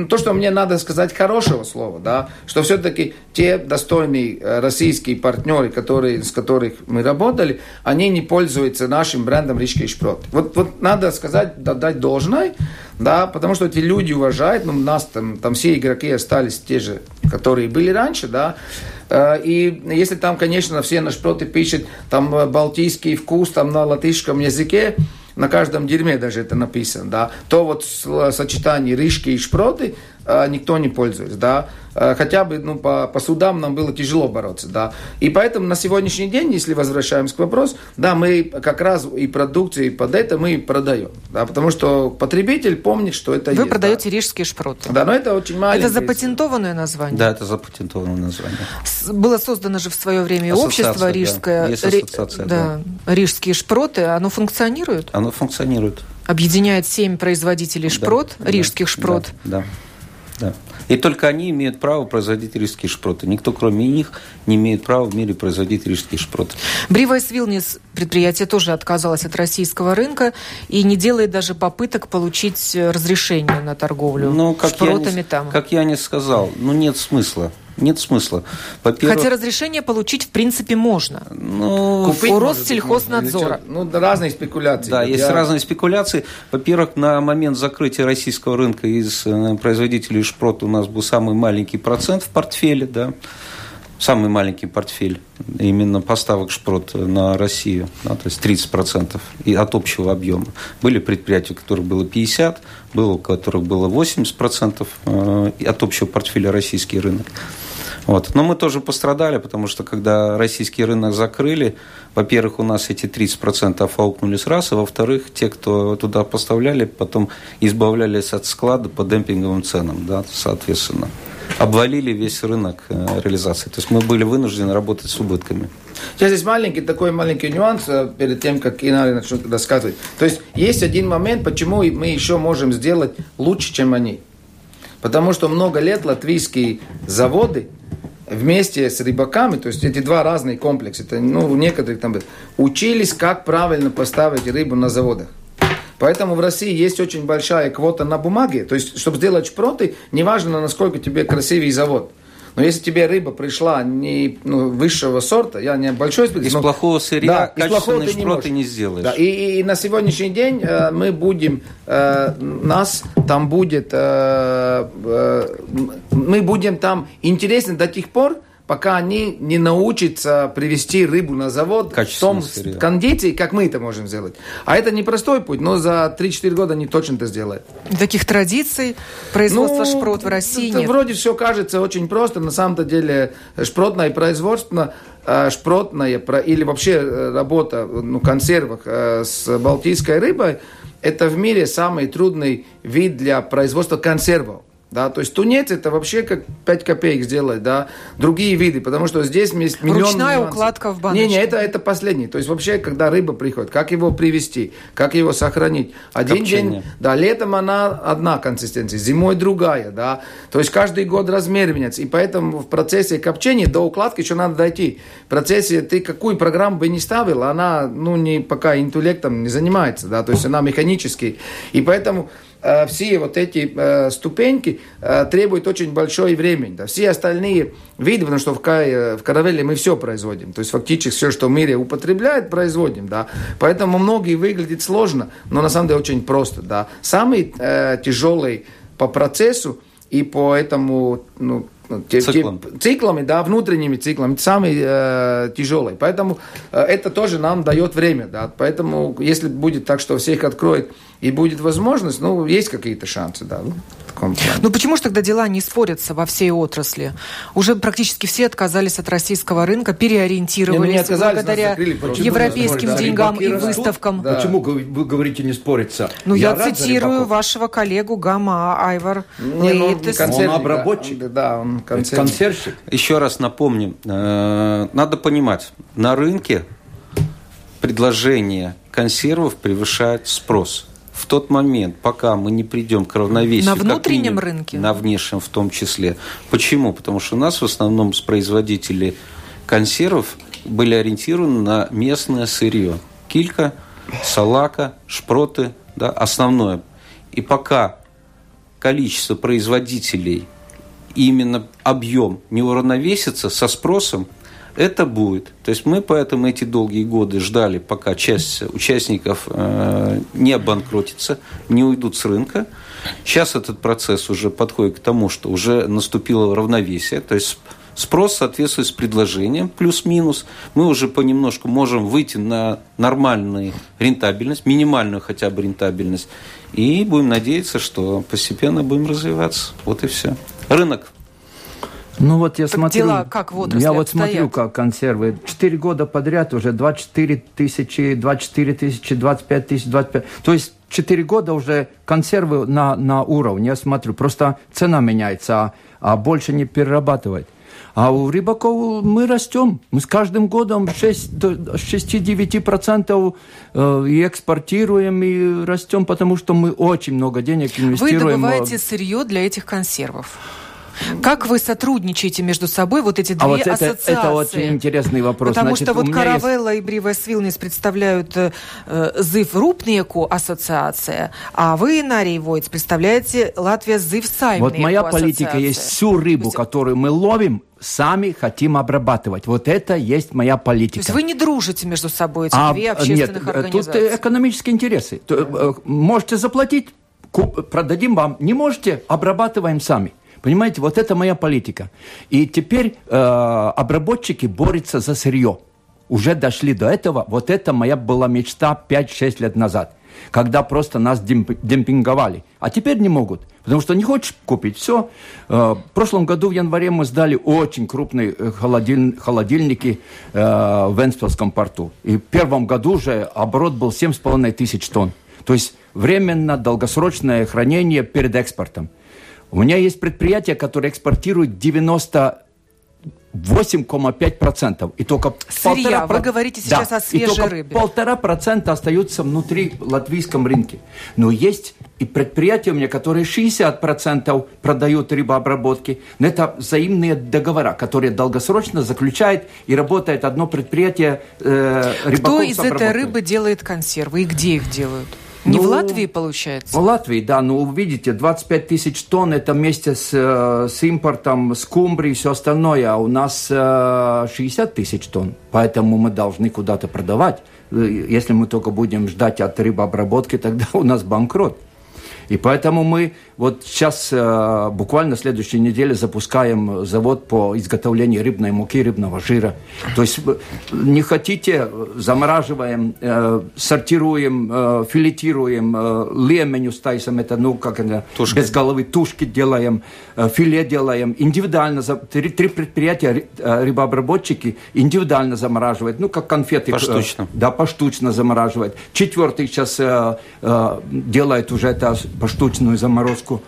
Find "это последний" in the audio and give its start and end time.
201.58-202.28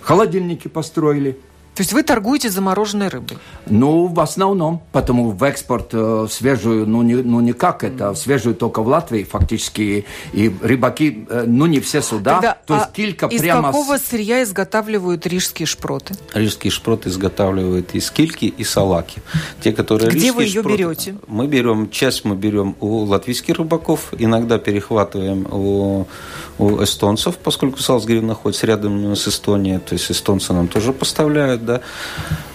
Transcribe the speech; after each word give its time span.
Холодильники 0.00 0.68
построили. 0.68 1.38
То 1.74 1.80
есть 1.80 1.94
вы 1.94 2.02
торгуете 2.02 2.50
замороженной 2.50 3.08
рыбой? 3.08 3.38
Ну, 3.64 4.06
в 4.06 4.20
основном, 4.20 4.82
потому 4.92 5.30
в 5.30 5.42
экспорт 5.42 5.88
э, 5.92 6.26
свежую, 6.30 6.86
ну, 6.86 7.00
не, 7.00 7.14
ну 7.14 7.40
никак 7.40 7.82
это, 7.82 8.14
свежую 8.14 8.54
только 8.54 8.82
в 8.82 8.88
Латвии 8.88 9.22
фактически, 9.22 10.04
и 10.34 10.54
рыбаки, 10.60 11.26
э, 11.30 11.44
ну 11.46 11.64
не 11.64 11.80
все 11.80 12.02
суда, 12.02 12.34
Тогда, 12.34 12.58
то 12.66 12.74
есть 12.74 12.86
а 12.86 12.92
килька 12.92 13.26
из 13.26 13.40
прямо... 13.40 13.70
из 13.70 13.74
какого 13.74 13.96
сырья 13.96 14.42
изготавливают 14.42 15.26
рижские 15.26 15.64
шпроты? 15.64 16.14
Рижские 16.34 16.70
шпроты 16.70 17.08
изготавливают 17.08 17.94
из 17.94 18.10
кильки 18.10 18.44
и 18.44 18.64
салаки. 18.64 19.22
Те, 19.62 19.72
которые 19.72 20.10
Где 20.10 20.30
вы 20.32 20.44
ее 20.44 20.60
шпроты, 20.60 20.76
берете? 20.76 21.16
Мы 21.26 21.46
берем, 21.46 21.88
часть 21.88 22.26
мы 22.26 22.36
берем 22.36 22.76
у 22.80 23.04
латвийских 23.04 23.56
рыбаков, 23.56 24.12
иногда 24.18 24.58
перехватываем 24.58 25.46
у, 25.50 26.06
у 26.58 26.82
эстонцев, 26.82 27.38
поскольку 27.38 27.78
Салсгрив 27.78 28.22
находится 28.22 28.66
рядом 28.66 29.16
с 29.16 29.26
Эстонией, 29.26 29.78
то 29.78 29.94
есть 29.94 30.10
эстонцы 30.10 30.52
нам 30.52 30.68
тоже 30.68 30.92
поставляют 30.92 31.61
да. 31.64 31.80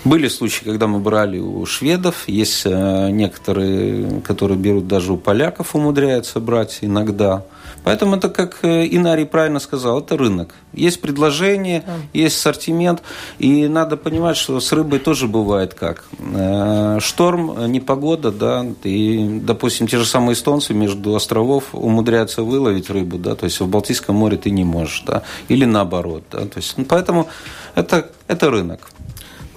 Были 0.03 0.27
случаи, 0.29 0.63
когда 0.63 0.87
мы 0.87 0.99
брали 0.99 1.39
у 1.39 1.65
шведов, 1.65 2.27
есть 2.27 2.63
э, 2.65 3.09
некоторые, 3.09 4.21
которые 4.21 4.57
берут 4.57 4.87
даже 4.87 5.11
у 5.11 5.17
поляков, 5.17 5.75
умудряются 5.75 6.39
брать 6.39 6.79
иногда. 6.81 7.43
Поэтому 7.83 8.15
это, 8.15 8.29
как 8.29 8.59
э, 8.63 8.85
Инарий 8.85 9.25
правильно 9.25 9.59
сказал, 9.59 9.99
это 9.99 10.17
рынок. 10.17 10.53
Есть 10.73 11.01
предложение, 11.01 11.83
да. 11.85 11.93
есть 12.13 12.37
ассортимент, 12.37 13.01
и 13.39 13.67
надо 13.67 13.97
понимать, 13.97 14.37
что 14.37 14.59
с 14.59 14.71
рыбой 14.71 14.99
тоже 14.99 15.27
бывает 15.27 15.73
как. 15.73 16.03
Э, 16.19 16.99
шторм, 16.99 17.71
непогода, 17.71 18.31
да, 18.31 18.65
и, 18.83 19.39
допустим, 19.41 19.87
те 19.87 19.97
же 19.97 20.05
самые 20.05 20.33
эстонцы 20.33 20.73
между 20.73 21.15
островов 21.15 21.73
умудряются 21.73 22.43
выловить 22.43 22.89
рыбу, 22.89 23.17
да, 23.17 23.35
то 23.35 23.45
есть 23.45 23.59
в 23.59 23.67
Балтийском 23.67 24.15
море 24.15 24.37
ты 24.37 24.51
не 24.51 24.63
можешь, 24.63 25.03
да, 25.05 25.23
или 25.47 25.65
наоборот, 25.65 26.23
да, 26.31 26.39
то 26.39 26.57
есть, 26.57 26.73
ну, 26.77 26.85
поэтому 26.85 27.27
это, 27.75 28.09
это 28.27 28.49
рынок. 28.49 28.89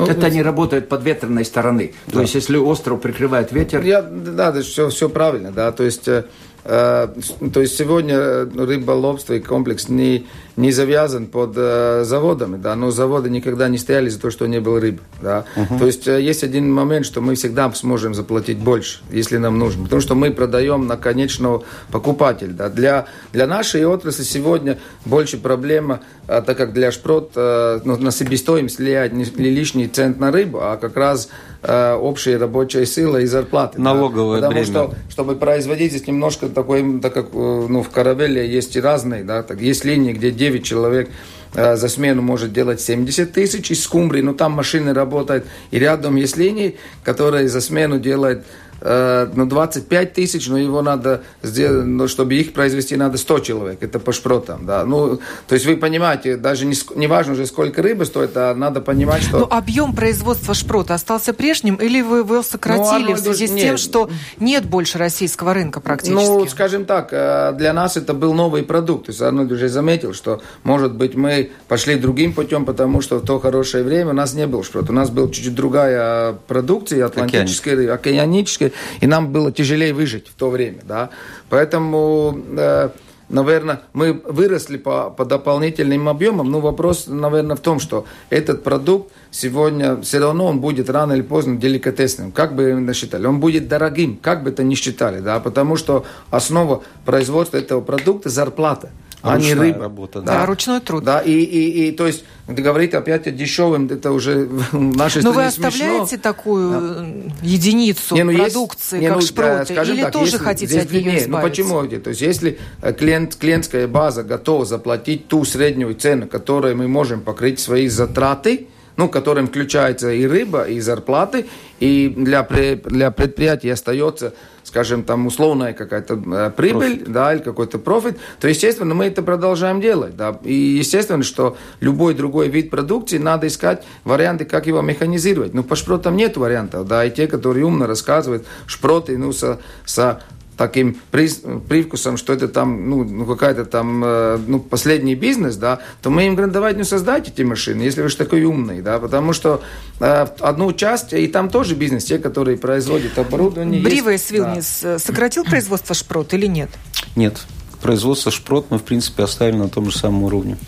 Ну, 0.00 0.06
это 0.06 0.26
они 0.26 0.42
работают 0.42 0.88
под 0.88 1.02
ветреной 1.04 1.44
стороны. 1.44 1.92
Да. 2.06 2.12
То 2.14 2.20
есть, 2.22 2.34
если 2.34 2.56
остров 2.56 3.00
прикрывает 3.00 3.52
ветер... 3.52 3.82
Я, 3.82 4.02
да, 4.02 4.52
да, 4.52 4.62
все, 4.62 4.88
все 4.88 5.08
правильно, 5.08 5.50
да. 5.50 5.72
То 5.72 5.84
есть, 5.84 6.08
э, 6.08 6.24
э 6.64 7.08
то 7.52 7.60
есть 7.60 7.76
сегодня 7.76 8.44
рыболовство 8.44 9.34
и 9.34 9.40
комплекс 9.40 9.88
не, 9.88 10.26
не 10.60 10.72
завязан 10.72 11.26
под 11.26 11.54
э, 11.56 12.02
заводами, 12.04 12.56
да, 12.56 12.76
но 12.76 12.90
заводы 12.90 13.30
никогда 13.30 13.68
не 13.68 13.78
стояли 13.78 14.08
за 14.08 14.20
то, 14.20 14.30
что 14.30 14.46
не 14.46 14.60
было 14.60 14.80
рыбы, 14.80 15.00
да. 15.22 15.44
Uh-huh. 15.56 15.78
То 15.78 15.86
есть 15.86 16.06
э, 16.06 16.20
есть 16.20 16.44
один 16.44 16.70
момент, 16.72 17.06
что 17.06 17.20
мы 17.20 17.34
всегда 17.34 17.72
сможем 17.72 18.14
заплатить 18.14 18.58
больше, 18.58 19.00
если 19.10 19.38
нам 19.38 19.58
нужно, 19.58 19.84
потому 19.84 20.02
что 20.02 20.14
мы 20.14 20.30
продаем 20.30 20.86
на 20.86 20.96
конечного 20.96 21.64
покупателя, 21.90 22.52
да. 22.52 22.68
Для, 22.68 23.06
для 23.32 23.46
нашей 23.46 23.84
отрасли 23.86 24.22
сегодня 24.22 24.78
больше 25.04 25.38
проблема, 25.38 26.00
э, 26.28 26.42
так 26.44 26.56
как 26.56 26.72
для 26.72 26.92
шпрот 26.92 27.32
э, 27.36 27.80
ну, 27.84 27.96
на 27.96 28.10
себестоимость 28.10 28.78
влияет 28.78 29.12
не, 29.12 29.24
не 29.24 29.50
лишний 29.50 29.88
цент 29.88 30.20
на 30.20 30.30
рыбу, 30.30 30.58
а 30.60 30.76
как 30.76 30.96
раз 30.96 31.30
э, 31.62 31.94
общая 31.94 32.36
рабочая 32.36 32.86
сила 32.86 33.18
и 33.18 33.26
зарплаты. 33.26 33.80
Налоговое 33.80 34.40
да? 34.40 34.48
Потому 34.48 34.64
бремя. 34.64 34.86
что, 34.86 34.94
чтобы 35.08 35.36
производить 35.36 35.92
здесь 35.92 36.06
немножко 36.06 36.48
такой, 36.48 37.00
так 37.00 37.14
как 37.14 37.26
э, 37.32 37.66
ну, 37.68 37.82
в 37.82 37.90
Каравелле 37.90 38.48
есть 38.48 38.76
и 38.76 38.80
разные, 38.80 39.24
да, 39.24 39.42
так, 39.42 39.60
есть 39.60 39.84
линии, 39.84 40.12
где 40.12 40.30
9 40.30 40.49
9 40.50 40.64
человек 40.64 41.10
э, 41.54 41.76
за 41.76 41.88
смену 41.88 42.22
может 42.22 42.52
делать 42.52 42.80
70 42.80 43.32
тысяч 43.32 43.70
из 43.70 43.82
скумбрии, 43.82 44.20
но 44.20 44.34
там 44.34 44.52
машины 44.52 44.92
работают, 44.92 45.46
и 45.70 45.78
рядом 45.78 46.16
есть 46.16 46.36
линии, 46.36 46.76
которые 47.04 47.48
за 47.48 47.60
смену 47.60 47.98
делают 47.98 48.44
э, 48.80 49.28
ну, 49.34 49.46
25 49.46 50.12
тысяч, 50.12 50.48
но 50.48 50.58
его 50.58 50.82
надо 50.82 51.22
сделать, 51.42 51.86
но 51.86 52.08
чтобы 52.08 52.34
их 52.34 52.52
произвести, 52.52 52.96
надо 52.96 53.18
100 53.18 53.38
человек. 53.40 53.82
Это 53.82 53.98
по 53.98 54.12
шпротам, 54.12 54.66
да. 54.66 54.84
Ну, 54.84 55.20
то 55.46 55.54
есть 55.54 55.66
вы 55.66 55.76
понимаете, 55.76 56.36
даже 56.36 56.66
не, 56.66 56.74
не 56.96 57.06
важно 57.06 57.34
уже, 57.34 57.46
сколько 57.46 57.82
рыбы 57.82 58.04
стоит, 58.04 58.36
а 58.36 58.54
надо 58.54 58.80
понимать, 58.80 59.22
что... 59.22 59.40
Ну, 59.40 59.48
объем 59.50 59.94
производства 59.94 60.54
шпрота 60.54 60.94
остался 60.94 61.32
прежним, 61.32 61.76
или 61.76 62.02
вы 62.02 62.18
его 62.18 62.42
сократили 62.42 63.10
ну, 63.10 63.14
в 63.14 63.18
связи 63.18 63.46
с 63.46 63.52
тем, 63.52 63.76
что 63.76 64.10
нет 64.38 64.64
больше 64.64 64.98
российского 64.98 65.54
рынка 65.54 65.80
практически? 65.80 66.14
Ну, 66.14 66.46
скажем 66.46 66.84
так, 66.84 67.08
э, 67.12 67.52
для 67.56 67.72
нас 67.72 67.96
это 67.96 68.14
был 68.14 68.34
новый 68.34 68.62
продукт. 68.62 69.06
То 69.06 69.10
есть 69.10 69.22
Арнольд 69.22 69.52
уже 69.52 69.68
заметил, 69.68 70.14
что, 70.14 70.42
может 70.62 70.94
быть, 70.94 71.14
мы 71.14 71.50
пошли 71.68 71.96
другим 71.96 72.32
путем, 72.32 72.64
потому 72.64 73.00
что 73.00 73.18
в 73.18 73.24
то 73.24 73.38
хорошее 73.38 73.84
время 73.84 74.10
у 74.10 74.14
нас 74.14 74.34
не 74.34 74.46
был 74.46 74.62
шпрот. 74.62 74.90
У 74.90 74.92
нас 74.92 75.10
была 75.10 75.28
чуть-чуть 75.28 75.54
другая 75.54 76.32
продукция, 76.46 77.06
атлантическая, 77.06 77.94
океаническая, 77.94 78.69
и 79.00 79.06
нам 79.06 79.32
было 79.32 79.52
тяжелее 79.52 79.92
выжить 79.92 80.28
в 80.28 80.34
то 80.34 80.50
время, 80.50 80.80
да. 80.84 81.10
Поэтому, 81.48 82.38
э, 82.56 82.90
наверное, 83.28 83.82
мы 83.92 84.12
выросли 84.12 84.76
по, 84.76 85.10
по 85.10 85.24
дополнительным 85.24 86.08
объемам, 86.08 86.50
но 86.50 86.60
вопрос, 86.60 87.06
наверное, 87.06 87.56
в 87.56 87.60
том, 87.60 87.80
что 87.80 88.04
этот 88.28 88.62
продукт 88.62 89.12
сегодня 89.30 90.00
все 90.02 90.18
равно 90.18 90.46
он 90.46 90.60
будет 90.60 90.90
рано 90.90 91.12
или 91.12 91.22
поздно 91.22 91.56
деликатесным, 91.56 92.32
как 92.32 92.54
бы 92.54 92.74
мы 92.74 92.94
считали. 92.94 93.26
Он 93.26 93.40
будет 93.40 93.68
дорогим, 93.68 94.18
как 94.20 94.42
бы 94.42 94.50
это 94.50 94.62
ни 94.62 94.74
считали, 94.74 95.20
да, 95.20 95.40
потому 95.40 95.76
что 95.76 96.04
основа 96.30 96.82
производства 97.04 97.56
этого 97.56 97.80
продукта– 97.80 98.28
зарплата 98.30 98.90
а 99.22 99.38
не 99.38 99.54
рыба. 99.54 99.80
работа. 99.80 100.20
Да. 100.20 100.40
да, 100.40 100.46
ручной 100.46 100.80
труд. 100.80 101.04
Да, 101.04 101.20
и, 101.20 101.32
и, 101.32 101.88
и 101.88 101.92
то 101.92 102.06
есть 102.06 102.24
говорить 102.46 102.94
опять 102.94 103.26
о 103.26 103.30
дешевом, 103.30 103.86
это 103.86 104.12
уже 104.12 104.46
в 104.72 104.96
нашей 104.96 105.22
Но 105.22 105.32
вы 105.32 105.44
оставляете 105.44 106.06
смешно. 106.06 106.22
такую 106.22 106.70
да. 106.70 107.06
единицу 107.42 108.14
не, 108.14 108.24
ну, 108.24 108.36
продукции, 108.36 108.96
есть, 108.96 109.08
как 109.08 109.16
не, 109.16 109.20
ну, 109.20 109.20
шпроты, 109.20 109.74
да, 109.74 109.82
или 109.82 110.02
так, 110.02 110.12
тоже 110.12 110.32
если, 110.32 110.38
хотите 110.38 110.66
здесь, 110.66 110.84
от 110.84 110.92
нее 110.92 111.20
не, 111.20 111.26
Ну 111.26 111.40
почему? 111.40 111.86
То 111.86 112.10
есть 112.10 112.20
если 112.22 112.58
э, 112.82 112.92
клиент, 112.92 113.36
клиентская 113.36 113.86
база 113.86 114.22
готова 114.22 114.64
заплатить 114.64 115.28
ту 115.28 115.44
среднюю 115.44 115.94
цену, 115.94 116.26
которой 116.26 116.74
мы 116.74 116.88
можем 116.88 117.20
покрыть 117.20 117.60
свои 117.60 117.88
затраты, 117.88 118.68
ну, 118.96 119.08
которым 119.08 119.46
включается 119.46 120.10
и 120.12 120.26
рыба, 120.26 120.64
и 120.64 120.80
зарплаты, 120.80 121.46
и 121.78 122.12
для, 122.16 122.42
для 122.84 123.10
предприятия 123.10 123.72
остается, 123.72 124.34
скажем, 124.64 125.02
там 125.02 125.26
условная 125.26 125.72
какая-то 125.72 126.14
э, 126.14 126.50
прибыль, 126.54 126.98
профит. 126.98 127.12
да, 127.12 127.34
или 127.34 127.42
какой-то 127.42 127.78
профит, 127.78 128.18
то, 128.40 128.48
естественно, 128.48 128.94
мы 128.94 129.06
это 129.06 129.22
продолжаем 129.22 129.80
делать, 129.80 130.16
да, 130.16 130.38
и 130.44 130.52
естественно, 130.52 131.22
что 131.22 131.56
любой 131.80 132.14
другой 132.14 132.48
вид 132.48 132.70
продукции 132.70 133.18
надо 133.18 133.46
искать 133.46 133.82
варианты, 134.04 134.44
как 134.44 134.66
его 134.66 134.82
механизировать. 134.82 135.54
Ну, 135.54 135.62
по 135.62 135.76
шпротам 135.76 136.16
нет 136.16 136.36
вариантов, 136.36 136.86
да, 136.86 137.04
и 137.04 137.10
те, 137.10 137.26
которые 137.26 137.64
умно 137.64 137.86
рассказывают, 137.86 138.46
шпроты, 138.66 139.16
ну, 139.16 139.32
со, 139.32 139.60
со 139.86 140.22
таким 140.60 140.98
привкусом, 141.10 142.18
что 142.18 142.34
это 142.34 142.46
там, 142.46 142.90
ну, 142.90 143.02
ну 143.02 143.24
какая-то 143.24 143.64
там, 143.64 144.04
э, 144.04 144.38
ну, 144.46 144.60
последний 144.60 145.14
бизнес, 145.14 145.56
да, 145.56 145.78
то 146.02 146.10
мы 146.10 146.26
им 146.26 146.34
говорим, 146.34 146.52
давайте, 146.52 146.78
ну, 146.80 146.84
создайте 146.84 147.30
эти 147.30 147.40
машины, 147.40 147.80
если 147.80 148.02
вы 148.02 148.10
же 148.10 148.16
такой 148.18 148.44
умный, 148.44 148.82
да, 148.82 148.98
потому 148.98 149.32
что 149.32 149.62
э, 150.00 150.26
одну 150.38 150.74
часть, 150.74 151.14
и 151.14 151.26
там 151.28 151.48
тоже 151.48 151.74
бизнес, 151.74 152.04
те, 152.04 152.18
которые 152.18 152.58
производят 152.58 153.18
оборудование. 153.18 153.80
Бривес 153.80 154.30
Вилнис 154.30 154.80
да. 154.82 154.96
Э, 154.96 154.98
сократил 154.98 155.44
производство 155.44 155.94
шпрот 155.94 156.34
или 156.34 156.44
нет? 156.44 156.68
Нет. 157.16 157.40
Производство 157.80 158.30
шпрот 158.30 158.66
мы, 158.68 158.78
в 158.78 158.82
принципе, 158.82 159.22
оставили 159.22 159.56
на 159.56 159.70
том 159.70 159.90
же 159.90 159.96
самом 159.96 160.24
уровне. 160.24 160.58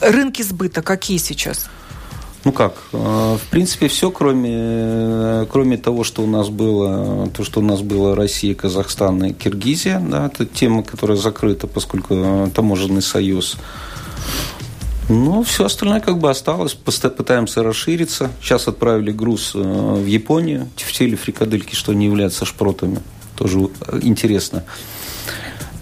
Рынки 0.00 0.42
сбыта 0.42 0.82
какие 0.82 1.18
сейчас? 1.18 1.70
Ну 2.44 2.52
как, 2.52 2.74
э, 2.92 2.96
в 3.40 3.50
принципе, 3.50 3.88
все, 3.88 4.10
кроме, 4.10 4.50
э, 4.52 5.46
кроме 5.50 5.78
того, 5.78 6.04
что 6.04 6.22
у 6.22 6.26
нас 6.26 6.50
было, 6.50 7.26
то, 7.28 7.42
что 7.42 7.60
у 7.60 7.62
нас 7.62 7.80
было 7.80 8.14
Россия, 8.14 8.54
Казахстан 8.54 9.24
и 9.24 9.32
Киргизия, 9.32 9.98
да, 9.98 10.26
это 10.26 10.44
тема, 10.44 10.82
которая 10.82 11.16
закрыта, 11.16 11.66
поскольку 11.66 12.50
таможенный 12.54 13.00
союз. 13.00 13.56
Ну, 15.08 15.42
все 15.42 15.66
остальное 15.66 16.00
как 16.00 16.18
бы 16.18 16.30
осталось. 16.30 16.74
Пытаемся 16.74 17.62
расшириться. 17.62 18.30
Сейчас 18.40 18.68
отправили 18.68 19.12
груз 19.12 19.52
э, 19.54 19.58
в 19.58 20.06
Японию. 20.06 20.68
Тефтели, 20.76 21.14
фрикадельки, 21.14 21.74
что 21.74 21.92
не 21.92 22.06
являются 22.06 22.44
шпротами. 22.44 23.00
Тоже 23.36 23.68
интересно. 24.02 24.64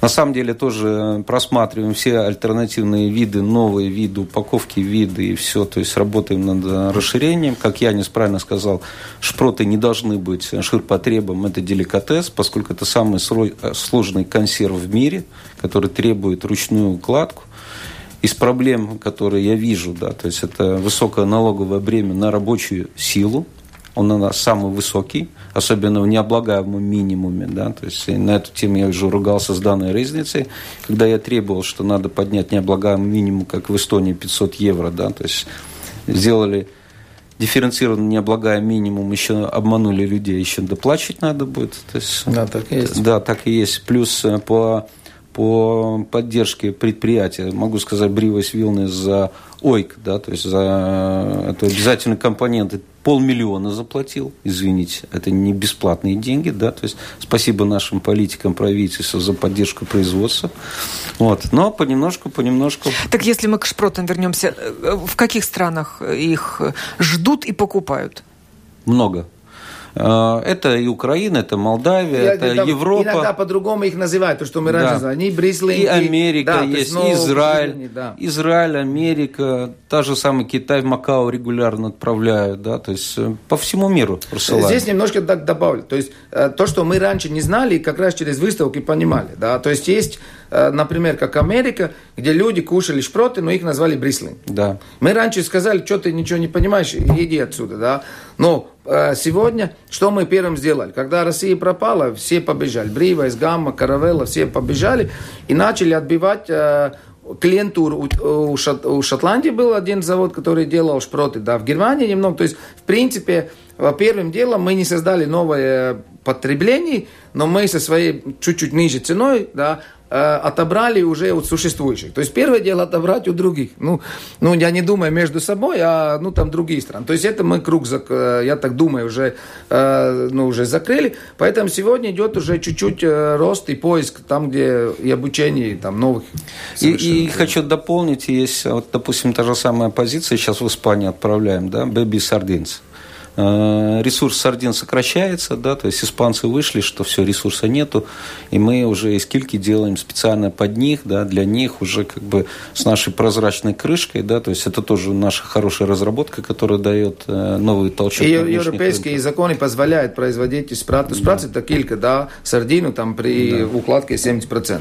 На 0.03 0.09
самом 0.09 0.35
деле 0.35 0.53
тоже 0.53 1.23
просматриваем 1.29 1.95
все 1.95 2.19
альтернативные 2.19 3.09
виды, 3.09 3.41
новые 3.41 3.89
виды, 3.89 4.23
упаковки, 4.23 4.81
виды 4.81 5.27
и 5.29 5.35
все. 5.37 5.65
То 5.65 5.79
есть 5.79 5.97
работаем 5.97 6.45
над 6.45 6.93
расширением. 6.93 7.55
Как 7.55 7.81
я 7.81 7.93
правильно 8.13 8.41
сказал, 8.41 8.83
шпроты 9.21 9.65
не 9.65 9.77
должны 9.77 10.19
быть 10.19 10.51
ширпотребом. 10.61 11.47
Это 11.47 11.61
деликатес, 11.61 12.31
поскольку 12.31 12.73
это 12.73 12.85
самый 12.85 13.21
сложный 13.21 14.25
консерв 14.25 14.75
в 14.75 14.93
мире, 14.93 15.23
который 15.61 15.89
требует 15.89 16.45
ручную 16.45 16.91
укладку 16.91 17.45
из 18.23 18.35
проблем, 18.35 18.99
которые 18.99 19.47
я 19.47 19.55
вижу, 19.55 19.93
да, 19.93 20.11
то 20.11 20.27
есть 20.27 20.43
это 20.43 20.79
высокое 20.79 21.27
налоговое 21.27 21.79
бремя 21.79 22.15
на 22.15 22.33
рабочую 22.33 22.91
силу, 22.97 23.47
он 23.95 24.11
у 24.11 24.19
нас 24.19 24.39
самый 24.39 24.73
высокий, 24.73 25.29
особенно 25.53 26.01
в 26.01 26.07
необлагаемом 26.07 26.83
минимуме. 26.83 27.47
Да? 27.47 27.73
То 27.73 27.87
есть 27.87 28.09
на 28.09 28.37
эту 28.37 28.53
тему 28.53 28.79
я 28.79 28.87
уже 28.87 29.09
ругался 29.09 29.55
с 29.55 29.61
данной 29.61 29.93
разницей, 29.93 30.47
когда 30.87 31.07
я 31.07 31.19
требовал, 31.19 31.63
что 31.63 31.85
надо 31.85 32.09
поднять 32.09 32.53
необлагаемый 32.53 33.09
минимум, 33.09 33.45
как 33.45 33.69
в 33.69 33.77
Эстонии, 33.77 34.13
500 34.13 34.55
евро. 34.57 34.91
Да? 34.91 35.11
То 35.11 35.25
есть 35.25 35.47
сделали 36.07 36.69
дифференцированный 37.39 38.07
необлагаемый 38.07 38.69
минимум, 38.69 39.11
еще 39.13 39.45
обманули 39.45 40.07
людей, 40.07 40.39
еще 40.39 40.63
доплачивать 40.63 41.21
надо 41.21 41.45
будет. 41.45 41.75
То 41.91 41.97
есть, 41.97 42.23
да, 42.27 42.47
так 42.47 42.71
и 42.71 42.77
есть. 42.77 43.03
Да, 43.03 43.21
так 43.21 43.41
и 43.47 43.51
есть. 43.51 43.83
Плюс 43.83 44.25
э, 44.25 44.39
по 44.39 44.89
по 45.33 46.07
поддержке 46.11 46.73
предприятия, 46.73 47.51
могу 47.51 47.79
сказать, 47.79 48.11
Бривас 48.11 48.53
Вилнес 48.53 48.91
за 48.91 49.33
ОЙК, 49.63 49.97
да, 50.05 50.19
то 50.19 50.31
есть 50.31 50.45
за 50.45 51.47
это 51.49 51.67
обязательный 51.67 52.17
компонент, 52.17 52.75
полмиллиона 53.03 53.71
заплатил, 53.71 54.33
извините, 54.45 55.09
это 55.13 55.31
не 55.31 55.53
бесплатные 55.53 56.15
деньги, 56.15 56.51
да, 56.51 56.71
то 56.71 56.85
есть 56.85 56.97
спасибо 57.19 57.65
нашим 57.65 58.01
политикам, 58.01 58.55
правительству 58.55 59.21
за 59.21 59.33
поддержку 59.33 59.85
производства, 59.85 60.51
вот, 61.19 61.53
но 61.53 61.71
понемножку, 61.71 62.31
понемножку. 62.31 62.91
Так 63.11 63.25
если 63.25 63.47
мы 63.47 63.59
к 63.59 63.67
шпротам 63.67 64.07
вернемся, 64.07 64.55
в 64.81 65.17
каких 65.17 65.45
странах 65.45 66.03
их 66.03 66.61
ждут 66.99 67.45
и 67.45 67.53
покупают? 67.53 68.23
Много. 68.85 69.27
Э, 69.95 70.41
это 70.45 70.77
и 70.77 70.87
Украина, 70.87 71.39
это 71.39 71.57
Молдавия, 71.57 72.23
Я, 72.23 72.35
это 72.35 72.55
там, 72.55 72.69
Европа. 72.69 73.03
Иногда 73.03 73.33
по-другому 73.33 73.85
их 73.85 73.95
называют, 73.95 74.39
то, 74.39 74.47
что 74.47 74.61
мы 74.61 74.73
раньше 74.73 74.95
да. 74.95 74.99
знали. 74.99 75.15
Они 75.15 75.31
Брислинг. 75.31 75.79
И 75.79 75.87
Америка 75.87 76.59
да, 76.61 76.65
есть, 76.65 76.95
есть 76.95 77.25
Израиль. 77.25 77.91
Да. 77.95 78.15
Израиль, 78.19 78.79
Америка, 78.79 79.75
та 79.89 80.03
же 80.03 80.17
самая 80.17 80.45
Китай, 80.45 80.83
Макао 80.83 81.29
регулярно 81.31 81.89
отправляют, 81.89 82.63
да, 82.63 82.79
то 82.79 82.93
есть 82.93 83.15
э, 83.19 83.35
по 83.49 83.57
всему 83.57 83.89
миру 83.89 84.21
присылают. 84.31 84.67
Здесь 84.67 84.87
немножко 84.87 85.21
добавлю. 85.21 85.83
То 85.83 85.97
есть 85.97 86.13
то, 86.31 86.67
что 86.67 86.85
мы 86.85 86.99
раньше 86.99 87.29
не 87.29 87.41
знали, 87.41 87.79
как 87.79 87.99
раз 87.99 88.15
через 88.15 88.39
выставки 88.39 88.79
понимали, 88.79 89.31
да. 89.37 89.59
То 89.59 89.71
есть 89.71 89.89
есть 89.89 90.19
например, 90.71 91.17
как 91.17 91.37
Америка, 91.37 91.93
где 92.17 92.33
люди 92.33 92.61
кушали 92.61 93.01
шпроты, 93.01 93.41
но 93.41 93.51
их 93.51 93.63
назвали 93.63 93.97
брислинг. 93.97 94.37
Да. 94.47 94.79
Мы 95.01 95.15
раньше 95.15 95.43
сказали, 95.43 95.83
что 95.85 95.99
ты 95.99 96.13
ничего 96.13 96.39
не 96.39 96.49
понимаешь, 96.49 96.95
иди 96.95 97.39
отсюда, 97.39 97.79
да. 97.79 98.05
Но 98.37 98.69
э, 98.85 99.15
сегодня, 99.15 99.75
что 99.89 100.11
мы 100.11 100.27
первым 100.27 100.59
сделали? 100.59 100.93
Когда 100.93 101.25
Россия 101.25 101.57
пропала, 101.57 102.15
все 102.15 102.43
побежали. 102.43 102.91
Бривайс, 102.91 103.35
Гамма, 103.35 103.73
Каравелла, 103.73 104.27
все 104.27 104.45
побежали 104.47 105.11
и 105.49 105.55
начали 105.55 105.95
отбивать 105.95 106.51
э, 106.51 106.93
клиентуру. 107.41 108.09
У, 108.21 108.53
у, 108.53 108.57
Шот, 108.59 108.85
у 108.85 109.01
Шотландии 109.01 109.51
был 109.51 109.73
один 109.73 110.03
завод, 110.03 110.35
который 110.35 110.67
делал 110.67 111.01
шпроты, 111.01 111.41
да, 111.41 111.57
в 111.57 111.65
Германии 111.65 112.07
немного. 112.07 112.37
То 112.37 112.43
есть, 112.43 112.57
в 112.77 112.83
принципе, 112.83 113.51
первым 113.99 114.31
делом 114.31 114.61
мы 114.61 114.75
не 114.75 114.85
создали 114.85 115.25
новое 115.25 116.03
потребление, 116.25 117.07
но 117.33 117.47
мы 117.47 117.67
со 117.67 117.81
своей 117.81 118.23
чуть-чуть 118.41 118.73
ниже 118.73 118.99
ценой, 118.99 119.49
да, 119.55 119.81
Э, 120.02 120.02
отобрали 120.13 121.03
уже 121.03 121.33
от 121.33 121.47
существующих. 121.47 122.13
То 122.13 122.21
есть 122.21 122.35
первое 122.35 122.61
дело 122.61 122.83
отобрать 122.83 123.29
у 123.29 123.33
других. 123.33 123.71
Ну, 123.79 124.01
ну, 124.41 124.55
я 124.55 124.71
не 124.71 124.83
думаю 124.83 125.13
между 125.13 125.41
собой, 125.41 125.79
а 125.81 126.19
ну 126.19 126.33
там 126.33 126.51
другие 126.51 126.81
страны. 126.81 127.07
То 127.07 127.13
есть 127.13 127.25
это 127.25 127.45
мы 127.45 127.61
круг, 127.61 127.87
э, 127.91 128.43
я 128.45 128.57
так 128.57 128.77
думаю, 128.77 129.07
уже, 129.07 129.35
э, 129.71 130.29
ну, 130.31 130.47
уже 130.47 130.65
закрыли. 130.65 131.17
Поэтому 131.39 131.69
сегодня 131.69 132.11
идет 132.11 132.37
уже 132.37 132.59
чуть-чуть 132.59 133.03
рост 133.39 133.71
и 133.71 133.75
поиск 133.75 134.21
там, 134.29 134.51
где 134.51 134.91
и 135.03 135.11
обучение 135.11 135.77
там 135.77 135.99
новых. 135.99 136.25
И, 136.81 136.91
и 136.91 137.29
хочу 137.29 137.63
дополнить, 137.63 138.29
есть, 138.29 138.67
вот, 138.67 138.89
допустим, 138.93 139.33
та 139.33 139.45
же 139.45 139.55
самая 139.55 139.91
позиция, 139.91 140.37
сейчас 140.37 140.61
в 140.61 140.67
Испании 140.67 141.09
отправляем, 141.09 141.71
да, 141.71 141.85
Baby 141.85 142.19
Sardines. 142.19 142.81
Э, 143.35 144.03
ресурс 144.03 144.37
сардин 144.37 144.75
сокращается, 144.75 145.57
да, 145.57 145.75
то 145.75 145.87
есть 145.87 146.05
испанцы 146.05 146.47
вышли, 146.47 146.83
что 146.83 147.03
все, 147.03 147.25
ресурса 147.25 147.67
нету, 147.67 148.07
и 148.51 148.59
мы 148.59 148.85
уже 148.85 149.17
из 149.17 149.25
кильки 149.25 149.57
делаем 149.57 149.97
специально 149.97 150.51
под 150.51 150.77
них, 150.77 151.01
да, 151.05 151.25
для 151.25 151.47
них 151.47 151.81
уже 151.81 152.05
как 152.05 152.23
бы 152.23 152.45
с 152.75 152.85
нашей 152.85 153.11
прозрачной 153.11 153.73
крышкой, 153.73 154.23
да, 154.23 154.41
то 154.41 154.51
есть 154.51 154.67
это 154.67 154.83
тоже 154.83 155.15
наша 155.15 155.45
хорошая 155.45 155.89
разработка, 155.89 156.43
которая 156.43 156.79
дает 156.79 157.23
э, 157.27 157.57
новый 157.57 157.91
толчок. 157.91 158.27
И 158.27 158.31
европейские 158.31 159.15
рынках. 159.15 159.23
законы 159.23 159.55
позволяют 159.55 160.15
производить 160.15 160.71
из 160.71 160.83
праты, 160.83 161.15
да. 161.15 161.37
это 161.37 161.63
килька, 161.63 161.97
да, 161.97 162.29
сардину 162.43 162.93
там 162.93 163.15
при 163.15 163.61
да. 163.61 163.67
укладке 163.67 164.17
70%. 164.17 164.81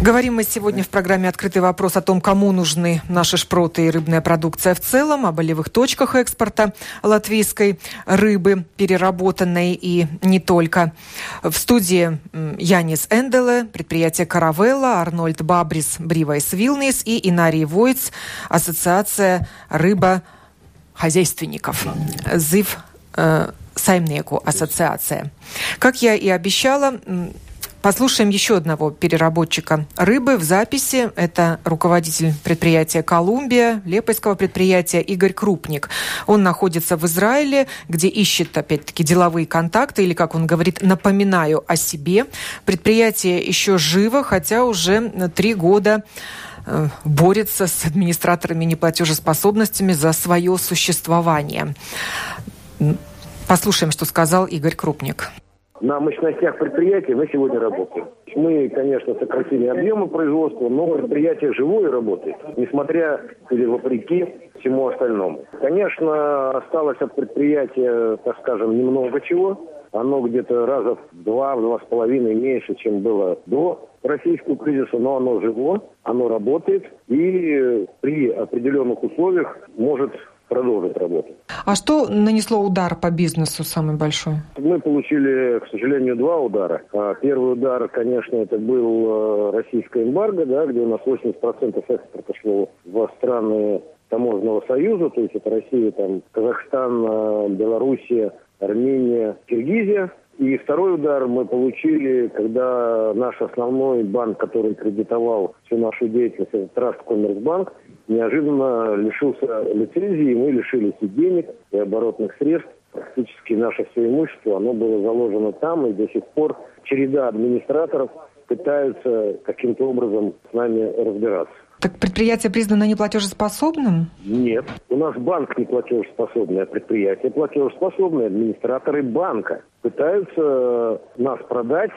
Говорим 0.00 0.36
мы 0.36 0.44
сегодня 0.44 0.82
в 0.82 0.88
программе 0.88 1.28
«Открытый 1.28 1.60
вопрос» 1.60 1.96
о 1.96 2.00
том, 2.00 2.20
кому 2.20 2.52
нужны 2.52 3.02
наши 3.08 3.36
шпроты 3.36 3.86
и 3.86 3.90
рыбная 3.90 4.20
продукция 4.20 4.74
в 4.74 4.80
целом, 4.80 5.26
о 5.26 5.32
болевых 5.32 5.70
точках 5.70 6.14
экспорта 6.14 6.72
латвийской 7.02 7.78
рыбы, 8.06 8.64
переработанной 8.76 9.78
и 9.80 10.06
не 10.22 10.40
только. 10.40 10.92
В 11.42 11.52
студии 11.52 12.18
Янис 12.58 13.06
Энделе, 13.10 13.64
предприятие 13.64 14.26
«Каравелла», 14.26 15.00
Арнольд 15.00 15.42
Бабрис, 15.42 15.96
Бривайс 15.98 16.52
Вилнис 16.52 17.02
и 17.04 17.28
Инарий 17.28 17.64
Войц, 17.64 18.10
Ассоциация 18.48 19.48
рыбохозяйственников. 19.68 21.86
ЗИВ 22.34 22.78
э, 23.16 23.50
Саймнеку 23.74 24.40
ассоциация. 24.44 25.30
Как 25.78 26.00
я 26.00 26.14
и 26.14 26.28
обещала, 26.28 26.94
Послушаем 27.84 28.30
еще 28.30 28.56
одного 28.56 28.90
переработчика 28.90 29.86
рыбы 29.96 30.38
в 30.38 30.42
записи. 30.42 31.10
Это 31.16 31.60
руководитель 31.64 32.32
предприятия 32.42 33.02
«Колумбия», 33.02 33.82
Лепойского 33.84 34.36
предприятия 34.36 35.02
Игорь 35.02 35.34
Крупник. 35.34 35.90
Он 36.26 36.42
находится 36.42 36.96
в 36.96 37.04
Израиле, 37.04 37.66
где 37.90 38.08
ищет, 38.08 38.56
опять-таки, 38.56 39.04
деловые 39.04 39.46
контакты, 39.46 40.02
или, 40.02 40.14
как 40.14 40.34
он 40.34 40.46
говорит, 40.46 40.80
напоминаю 40.80 41.62
о 41.66 41.76
себе. 41.76 42.24
Предприятие 42.64 43.44
еще 43.44 43.76
живо, 43.76 44.24
хотя 44.24 44.64
уже 44.64 45.30
три 45.34 45.52
года 45.52 46.04
э, 46.64 46.88
борется 47.04 47.66
с 47.66 47.84
администраторами 47.84 48.64
неплатежеспособностями 48.64 49.92
за 49.92 50.14
свое 50.14 50.56
существование. 50.56 51.74
Послушаем, 53.46 53.92
что 53.92 54.06
сказал 54.06 54.46
Игорь 54.46 54.74
Крупник. 54.74 55.30
На 55.80 55.98
мощностях 55.98 56.56
предприятия 56.58 57.16
мы 57.16 57.28
сегодня 57.32 57.58
работаем. 57.58 58.06
Мы, 58.36 58.68
конечно, 58.68 59.14
сократили 59.14 59.66
объемы 59.66 60.06
производства, 60.06 60.68
но 60.68 60.86
предприятие 60.86 61.52
живое 61.52 61.90
работает, 61.90 62.36
несмотря 62.56 63.20
или 63.50 63.64
вопреки 63.64 64.24
всему 64.60 64.86
остальному. 64.88 65.44
Конечно, 65.60 66.50
осталось 66.50 66.98
от 67.00 67.14
предприятия, 67.16 68.16
так 68.24 68.38
скажем, 68.38 68.78
немного 68.78 69.20
чего. 69.20 69.58
Оно 69.90 70.20
где-то 70.22 70.64
раза 70.64 70.94
в 70.94 71.22
два, 71.24 71.56
в 71.56 71.60
два 71.60 71.78
с 71.80 71.84
половиной 71.88 72.34
меньше, 72.34 72.74
чем 72.76 73.00
было 73.00 73.38
до 73.46 73.88
российского 74.04 74.56
кризиса, 74.56 74.96
но 74.98 75.16
оно 75.16 75.40
живо, 75.40 75.82
оно 76.02 76.28
работает 76.28 76.84
и 77.08 77.86
при 78.00 78.30
определенных 78.30 79.02
условиях 79.02 79.56
может 79.76 80.12
продолжить 80.54 80.96
работу. 80.96 81.28
А 81.66 81.74
что 81.74 82.06
нанесло 82.08 82.60
удар 82.60 82.94
по 82.94 83.10
бизнесу 83.10 83.64
самый 83.64 83.96
большой? 83.96 84.34
Мы 84.56 84.80
получили, 84.80 85.58
к 85.60 85.68
сожалению, 85.70 86.16
два 86.16 86.38
удара. 86.38 86.82
А, 86.92 87.14
первый 87.14 87.52
удар, 87.52 87.88
конечно, 87.88 88.36
это 88.36 88.58
был 88.58 89.50
э, 89.50 89.50
российская 89.56 90.04
эмбарго, 90.04 90.46
да, 90.46 90.66
где 90.66 90.80
у 90.80 90.88
нас 90.88 91.00
80% 91.04 91.84
экспорта 91.88 92.32
шло 92.40 92.68
в 92.84 93.10
страны 93.16 93.82
таможенного 94.08 94.62
союза, 94.68 95.10
то 95.10 95.20
есть 95.20 95.34
это 95.34 95.50
Россия, 95.50 95.90
там, 95.90 96.22
Казахстан, 96.32 97.04
э, 97.04 97.48
Белоруссия, 97.50 98.32
Армения, 98.60 99.36
Киргизия. 99.46 100.12
И 100.38 100.56
второй 100.58 100.94
удар 100.94 101.26
мы 101.28 101.44
получили, 101.44 102.28
когда 102.28 103.12
наш 103.14 103.40
основной 103.40 104.02
банк, 104.02 104.38
который 104.38 104.74
кредитовал 104.74 105.54
всю 105.66 105.78
нашу 105.78 106.08
деятельность, 106.08 106.52
это 106.52 106.68
Траст 106.74 106.98
Коммерсбанк, 107.04 107.72
неожиданно 108.08 108.94
лишился 108.94 109.62
лицензии, 109.72 110.32
и 110.32 110.34
мы 110.34 110.50
лишились 110.52 110.94
и 111.00 111.08
денег, 111.08 111.48
и 111.70 111.78
оборотных 111.78 112.34
средств. 112.38 112.70
Практически 112.92 113.54
наше 113.54 113.86
все 113.90 114.06
имущество, 114.08 114.56
оно 114.56 114.72
было 114.72 115.02
заложено 115.02 115.52
там, 115.52 115.86
и 115.86 115.92
до 115.92 116.08
сих 116.08 116.24
пор 116.28 116.56
череда 116.84 117.28
администраторов 117.28 118.10
пытаются 118.46 119.38
каким-то 119.44 119.88
образом 119.88 120.34
с 120.50 120.54
нами 120.54 120.92
разбираться. 120.96 121.54
Так 121.80 121.98
предприятие 121.98 122.52
признано 122.52 122.84
неплатежеспособным? 122.84 124.06
Нет. 124.24 124.64
У 124.88 124.96
нас 124.96 125.14
банк 125.16 125.58
неплатежеспособный, 125.58 126.62
а 126.62 126.66
предприятие 126.66 127.32
платежеспособное. 127.32 128.26
Администраторы 128.26 129.02
банка 129.02 129.62
пытаются 129.82 131.00
нас 131.16 131.40
продать 131.48 131.90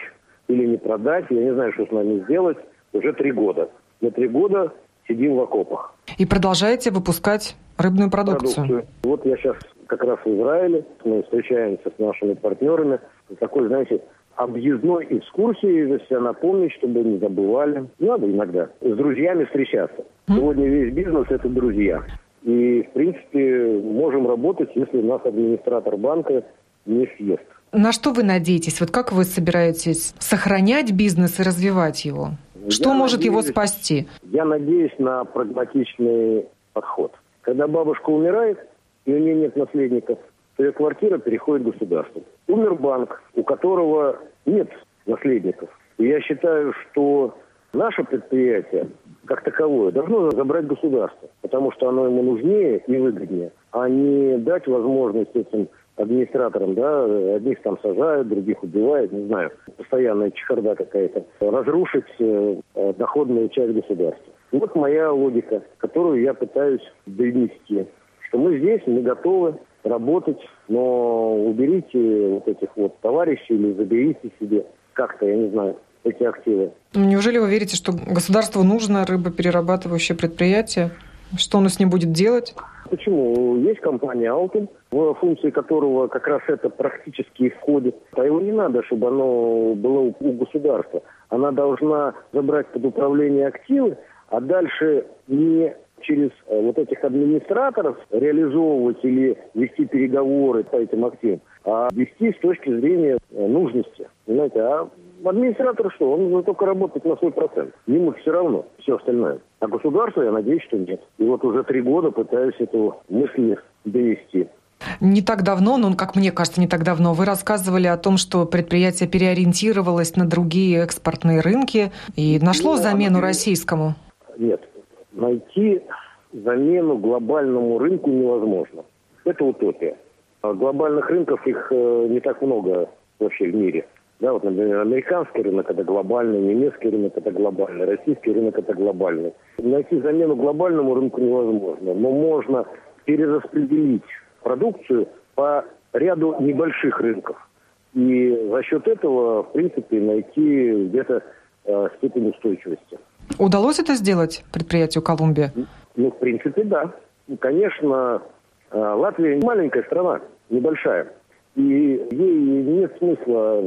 или 0.47 0.65
не 0.65 0.77
продать. 0.77 1.25
Я 1.29 1.43
не 1.43 1.53
знаю, 1.53 1.73
что 1.73 1.85
с 1.85 1.91
нами 1.91 2.23
сделать. 2.23 2.57
Уже 2.91 3.13
три 3.13 3.31
года. 3.31 3.69
На 4.01 4.11
три 4.11 4.27
года 4.27 4.73
сидим 5.07 5.35
в 5.35 5.41
окопах. 5.41 5.93
И 6.17 6.25
продолжаете 6.25 6.91
выпускать 6.91 7.55
рыбную 7.77 8.09
продукцию? 8.09 8.67
продукцию. 8.67 8.87
Вот 9.03 9.25
я 9.25 9.37
сейчас 9.37 9.55
как 9.87 10.03
раз 10.03 10.19
в 10.23 10.27
Израиле. 10.27 10.85
Мы 11.03 11.23
встречаемся 11.23 11.89
с 11.95 11.99
нашими 11.99 12.33
партнерами. 12.33 12.99
Такой, 13.39 13.67
знаете, 13.67 14.01
объездной 14.35 15.07
экскурсии, 15.09 15.87
за 15.87 15.99
себя 16.05 16.19
напомнить, 16.19 16.73
чтобы 16.73 17.01
не 17.01 17.17
забывали. 17.17 17.87
Надо 17.99 18.29
иногда 18.31 18.69
с 18.81 18.95
друзьями 18.95 19.45
встречаться. 19.45 20.05
Сегодня 20.27 20.67
весь 20.67 20.93
бизнес– 20.93 21.27
это 21.29 21.49
друзья. 21.49 22.03
И, 22.43 22.83
в 22.83 22.93
принципе, 22.93 23.81
можем 23.83 24.27
работать, 24.27 24.69
если 24.75 25.01
нас 25.01 25.21
администратор 25.25 25.97
банка 25.97 26.43
не 26.85 27.07
съест. 27.17 27.43
На 27.73 27.91
что 27.91 28.13
вы 28.13 28.23
надеетесь? 28.23 28.79
Вот 28.79 28.91
как 28.91 29.11
вы 29.11 29.25
собираетесь 29.25 30.13
сохранять 30.19 30.91
бизнес 30.93 31.39
и 31.39 31.43
развивать 31.43 32.05
его? 32.05 32.29
Что 32.69 32.89
я 32.89 32.95
может 32.95 33.17
надеюсь, 33.17 33.31
его 33.31 33.41
спасти? 33.41 34.07
Я 34.23 34.45
надеюсь 34.45 34.93
на 34.99 35.23
прагматичный 35.25 36.45
подход. 36.73 37.13
Когда 37.41 37.67
бабушка 37.67 38.09
умирает, 38.09 38.59
и 39.05 39.13
у 39.13 39.17
нее 39.17 39.35
нет 39.35 39.55
наследников, 39.55 40.19
то 40.57 40.63
ее 40.63 40.71
квартира 40.71 41.17
переходит 41.17 41.65
государству. 41.65 42.23
Умер 42.47 42.75
банк, 42.75 43.21
у 43.35 43.43
которого 43.43 44.19
нет 44.45 44.69
наследников. 45.05 45.69
И 45.97 46.07
я 46.07 46.19
считаю, 46.21 46.73
что 46.73 47.37
наше 47.73 48.03
предприятие 48.03 48.87
как 49.25 49.43
таковое 49.43 49.91
должно 49.91 50.31
забрать 50.31 50.67
государство, 50.67 51.29
потому 51.41 51.71
что 51.71 51.89
оно 51.89 52.05
ему 52.05 52.23
нужнее 52.23 52.81
и 52.87 52.97
выгоднее, 52.97 53.51
а 53.71 53.89
не 53.89 54.37
дать 54.37 54.67
возможность 54.67 55.35
этим 55.35 55.67
администраторам, 55.97 56.75
да, 56.75 57.35
одних 57.35 57.61
там 57.61 57.77
сажают, 57.81 58.27
других 58.27 58.63
убивают, 58.63 59.11
не 59.11 59.27
знаю, 59.27 59.51
постоянная 59.77 60.31
чехарда 60.31 60.75
какая-то, 60.75 61.25
разрушить 61.39 62.05
э, 62.19 62.61
доходную 62.97 63.49
часть 63.49 63.73
государства. 63.73 64.33
Вот 64.51 64.75
моя 64.75 65.11
логика, 65.11 65.63
которую 65.77 66.21
я 66.21 66.33
пытаюсь 66.33 66.81
донести, 67.05 67.87
что 68.27 68.37
мы 68.37 68.57
здесь, 68.59 68.81
мы 68.85 69.01
готовы 69.01 69.55
работать, 69.83 70.39
но 70.67 71.35
уберите 71.45 72.29
вот 72.29 72.47
этих 72.47 72.69
вот 72.75 72.99
товарищей 72.99 73.55
или 73.55 73.73
заберите 73.73 74.31
себе 74.39 74.65
как-то, 74.93 75.25
я 75.25 75.35
не 75.35 75.49
знаю, 75.49 75.77
эти 76.03 76.23
активы. 76.23 76.71
Неужели 76.93 77.37
вы 77.37 77.49
верите, 77.49 77.75
что 77.75 77.91
государству 77.91 78.63
нужно 78.63 79.05
рыбоперерабатывающее 79.05 80.17
предприятие? 80.17 80.91
Что 81.37 81.57
оно 81.57 81.69
с 81.69 81.79
ним 81.79 81.89
будет 81.89 82.11
делать? 82.11 82.55
Почему? 82.89 83.57
Есть 83.57 83.79
компания 83.81 84.31
«Алтум», 84.31 84.69
в 84.91 85.13
функции 85.15 85.49
которого 85.49 86.07
как 86.07 86.27
раз 86.27 86.41
это 86.47 86.69
практически 86.69 87.49
входит. 87.49 87.95
А 88.13 88.23
его 88.23 88.39
не 88.41 88.51
надо, 88.51 88.83
чтобы 88.83 89.07
оно 89.07 89.73
было 89.75 90.13
у 90.19 90.31
государства. 90.33 91.01
Она 91.29 91.51
должна 91.51 92.13
забрать 92.33 92.67
под 92.67 92.85
управление 92.85 93.47
активы, 93.47 93.97
а 94.29 94.39
дальше 94.39 95.05
не 95.27 95.75
через 96.01 96.29
э, 96.47 96.61
вот 96.61 96.77
этих 96.77 97.03
администраторов 97.03 97.97
реализовывать 98.11 99.03
или 99.03 99.37
вести 99.53 99.85
переговоры 99.85 100.63
по 100.63 100.75
этим 100.75 101.05
активам, 101.05 101.41
а 101.65 101.89
вести 101.93 102.33
с 102.33 102.37
точки 102.39 102.69
зрения 102.69 103.17
э, 103.31 103.47
нужности. 103.47 104.07
Понимаете, 104.25 104.59
а 104.61 104.89
администратор 105.23 105.91
что? 105.93 106.13
Он 106.13 106.43
только 106.43 106.65
работает 106.65 107.05
на 107.05 107.15
свой 107.17 107.31
процент. 107.31 107.73
Ему 107.85 108.13
все 108.13 108.31
равно 108.31 108.65
все 108.79 108.95
остальное. 108.95 109.39
А 109.59 109.67
государство, 109.67 110.21
я 110.21 110.31
надеюсь, 110.31 110.63
что 110.63 110.77
нет. 110.77 111.01
И 111.17 111.23
вот 111.23 111.43
уже 111.43 111.63
три 111.63 111.81
года 111.81 112.11
пытаюсь 112.11 112.55
эту 112.59 112.97
мысль 113.09 113.55
довести. 113.85 114.47
Не 115.01 115.21
так 115.21 115.43
давно, 115.43 115.77
ну, 115.77 115.95
как 115.95 116.15
мне 116.15 116.31
кажется, 116.31 116.61
не 116.61 116.67
так 116.67 116.83
давно, 116.83 117.13
вы 117.13 117.25
рассказывали 117.25 117.87
о 117.87 117.97
том, 117.97 118.17
что 118.17 118.45
предприятие 118.45 119.09
переориентировалось 119.09 120.15
на 120.15 120.27
другие 120.27 120.83
экспортные 120.83 121.41
рынки 121.41 121.91
и 122.15 122.39
нашло 122.41 122.75
ну, 122.75 122.81
замену 122.81 123.19
российскому. 123.19 123.95
Нет, 124.37 124.61
найти 125.13 125.81
замену 126.31 126.97
глобальному 126.97 127.79
рынку 127.79 128.09
невозможно. 128.09 128.83
Это 129.25 129.43
утопия. 129.43 129.97
А 130.41 130.53
глобальных 130.53 131.09
рынков 131.09 131.45
их 131.47 131.67
э, 131.71 132.07
не 132.09 132.19
так 132.19 132.41
много 132.41 132.89
вообще 133.19 133.49
в 133.49 133.55
мире. 133.55 133.87
Да, 134.19 134.33
вот, 134.33 134.43
например, 134.43 134.79
американский 134.79 135.43
рынок 135.43 135.69
это 135.69 135.83
глобальный, 135.83 136.39
немецкий 136.39 136.89
рынок 136.89 137.13
это 137.15 137.31
глобальный, 137.31 137.85
российский 137.85 138.33
рынок 138.33 138.57
это 138.57 138.73
глобальный. 138.73 139.33
Найти 139.59 139.99
замену 139.99 140.35
глобальному 140.35 140.95
рынку 140.95 141.21
невозможно, 141.21 141.93
но 141.93 142.11
можно 142.11 142.65
перераспределить 143.05 144.03
продукцию 144.41 145.07
по 145.35 145.65
ряду 145.93 146.35
небольших 146.39 146.99
рынков. 146.99 147.37
И 147.93 148.47
за 148.49 148.63
счет 148.63 148.87
этого, 148.87 149.43
в 149.43 149.51
принципе, 149.53 149.99
найти 149.99 150.85
где-то 150.87 151.23
э, 151.65 151.87
степень 151.97 152.29
устойчивости. 152.29 152.97
Удалось 153.37 153.79
это 153.79 153.93
сделать 153.95 154.43
предприятию 154.51 155.03
«Колумбия»? 155.03 155.51
Ну, 155.95 156.11
в 156.11 156.17
принципе, 156.17 156.63
да. 156.63 156.91
Конечно, 157.39 158.21
э, 158.71 158.77
Латвия 158.77 159.39
маленькая 159.43 159.83
страна, 159.83 160.21
небольшая. 160.49 161.07
И 161.57 162.07
ей 162.11 162.63
нет 162.63 162.95
смысла 162.99 163.63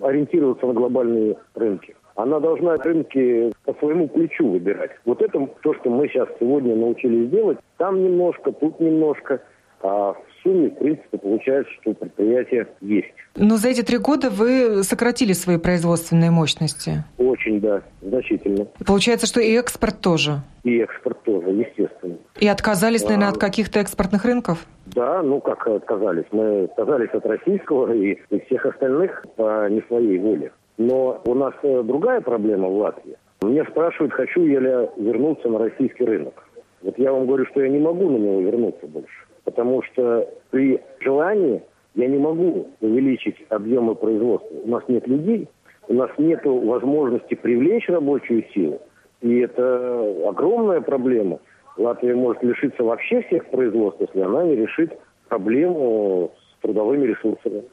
ориентироваться 0.00 0.64
на 0.64 0.74
глобальные 0.74 1.36
рынки. 1.56 1.96
Она 2.14 2.38
должна 2.38 2.76
рынки 2.76 3.52
по 3.64 3.74
своему 3.74 4.06
плечу 4.08 4.48
выбирать. 4.48 4.92
Вот 5.04 5.20
это 5.20 5.48
то, 5.62 5.74
что 5.74 5.90
мы 5.90 6.06
сейчас 6.06 6.28
сегодня 6.38 6.76
научились 6.76 7.30
делать. 7.30 7.58
Там 7.78 8.02
немножко, 8.02 8.52
тут 8.52 8.78
немножко. 8.78 9.42
А 9.82 10.14
сумме, 10.42 10.70
в 10.70 10.78
принципе, 10.78 11.18
получается, 11.18 11.72
что 11.80 11.94
предприятие 11.94 12.68
есть. 12.80 13.12
Но 13.36 13.56
за 13.56 13.68
эти 13.68 13.82
три 13.82 13.98
года 13.98 14.30
вы 14.30 14.82
сократили 14.82 15.32
свои 15.32 15.58
производственные 15.58 16.30
мощности? 16.30 17.04
Очень, 17.18 17.60
да, 17.60 17.82
значительно. 18.02 18.66
Получается, 18.86 19.26
что 19.26 19.40
и 19.40 19.54
экспорт 19.54 20.00
тоже? 20.00 20.42
И 20.64 20.78
экспорт 20.78 21.22
тоже, 21.22 21.50
естественно. 21.50 22.16
И 22.38 22.46
отказались, 22.46 23.04
наверное, 23.04 23.28
а... 23.28 23.30
от 23.30 23.38
каких-то 23.38 23.80
экспортных 23.80 24.24
рынков? 24.24 24.66
Да, 24.86 25.22
ну 25.22 25.40
как 25.40 25.66
отказались? 25.66 26.26
Мы 26.32 26.64
отказались 26.64 27.10
от 27.10 27.24
российского 27.26 27.92
и, 27.92 28.18
и 28.30 28.40
всех 28.46 28.66
остальных 28.66 29.24
по 29.36 29.68
не 29.68 29.82
своей 29.88 30.18
воле. 30.18 30.52
Но 30.78 31.20
у 31.24 31.34
нас 31.34 31.54
э, 31.62 31.82
другая 31.82 32.20
проблема 32.20 32.68
в 32.68 32.76
Латвии. 32.76 33.16
Мне 33.42 33.64
спрашивают, 33.64 34.12
хочу 34.12 34.44
я 34.46 34.60
ли 34.60 34.88
вернуться 34.96 35.48
на 35.48 35.58
российский 35.58 36.04
рынок. 36.04 36.34
Вот 36.82 36.98
я 36.98 37.12
вам 37.12 37.26
говорю, 37.26 37.46
что 37.46 37.62
я 37.62 37.68
не 37.68 37.78
могу 37.78 38.10
на 38.10 38.16
него 38.16 38.40
вернуться 38.40 38.86
больше 38.86 39.26
потому 39.44 39.82
что 39.82 40.28
при 40.50 40.80
желании 41.00 41.62
я 41.94 42.08
не 42.08 42.18
могу 42.18 42.68
увеличить 42.80 43.36
объемы 43.48 43.94
производства. 43.94 44.56
У 44.64 44.68
нас 44.68 44.82
нет 44.88 45.06
людей, 45.06 45.48
у 45.88 45.94
нас 45.94 46.10
нет 46.18 46.44
возможности 46.44 47.34
привлечь 47.34 47.88
рабочую 47.88 48.44
силу. 48.54 48.80
И 49.20 49.38
это 49.40 50.28
огромная 50.28 50.80
проблема. 50.80 51.38
Латвия 51.76 52.14
может 52.14 52.42
лишиться 52.42 52.82
вообще 52.82 53.22
всех 53.22 53.46
производств, 53.46 54.00
если 54.00 54.20
она 54.20 54.44
не 54.44 54.56
решит 54.56 54.92
проблему 55.28 56.30
с 56.36 56.62
трудовыми 56.62 57.06
ресурсами. 57.06 57.64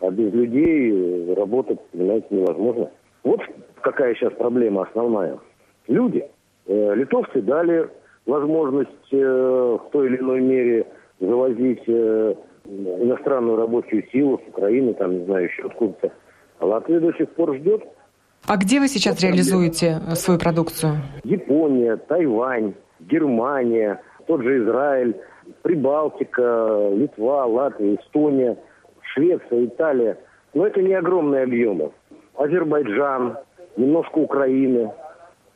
А 0.00 0.10
без 0.10 0.32
людей 0.32 1.34
работать, 1.34 1.78
понимаете, 1.92 2.26
невозможно. 2.30 2.90
Вот 3.24 3.40
какая 3.80 4.14
сейчас 4.14 4.32
проблема 4.34 4.82
основная. 4.82 5.38
Люди. 5.86 6.24
Э, 6.66 6.94
литовцы 6.94 7.40
дали 7.42 7.88
возможность 8.26 9.12
э, 9.12 9.16
в 9.16 9.90
той 9.92 10.06
или 10.06 10.18
иной 10.18 10.40
мере 10.40 10.86
завозить 11.22 11.82
э, 11.86 12.34
иностранную 12.64 13.56
рабочую 13.56 14.04
силу 14.10 14.40
с 14.44 14.48
Украины, 14.48 14.94
там, 14.94 15.18
не 15.18 15.24
знаю, 15.24 15.44
еще 15.44 15.62
откуда-то. 15.66 16.12
А 16.58 16.66
Латвия 16.66 17.00
до 17.00 17.12
сих 17.14 17.30
пор 17.30 17.56
ждет. 17.56 17.82
А 18.46 18.56
где 18.56 18.80
вы 18.80 18.88
сейчас 18.88 19.14
вот 19.14 19.22
реализуете 19.22 19.92
проблема. 19.92 20.14
свою 20.16 20.40
продукцию? 20.40 20.92
Япония, 21.24 21.96
Тайвань, 21.96 22.74
Германия, 23.00 24.00
тот 24.26 24.42
же 24.42 24.64
Израиль, 24.64 25.16
Прибалтика, 25.62 26.90
Литва, 26.92 27.46
Латвия, 27.46 27.96
Эстония, 27.96 28.56
Швеция, 29.14 29.66
Италия. 29.66 30.18
Но 30.54 30.66
это 30.66 30.82
не 30.82 30.94
огромные 30.94 31.44
объемы. 31.44 31.92
Азербайджан, 32.36 33.38
немножко 33.76 34.18
Украины. 34.18 34.90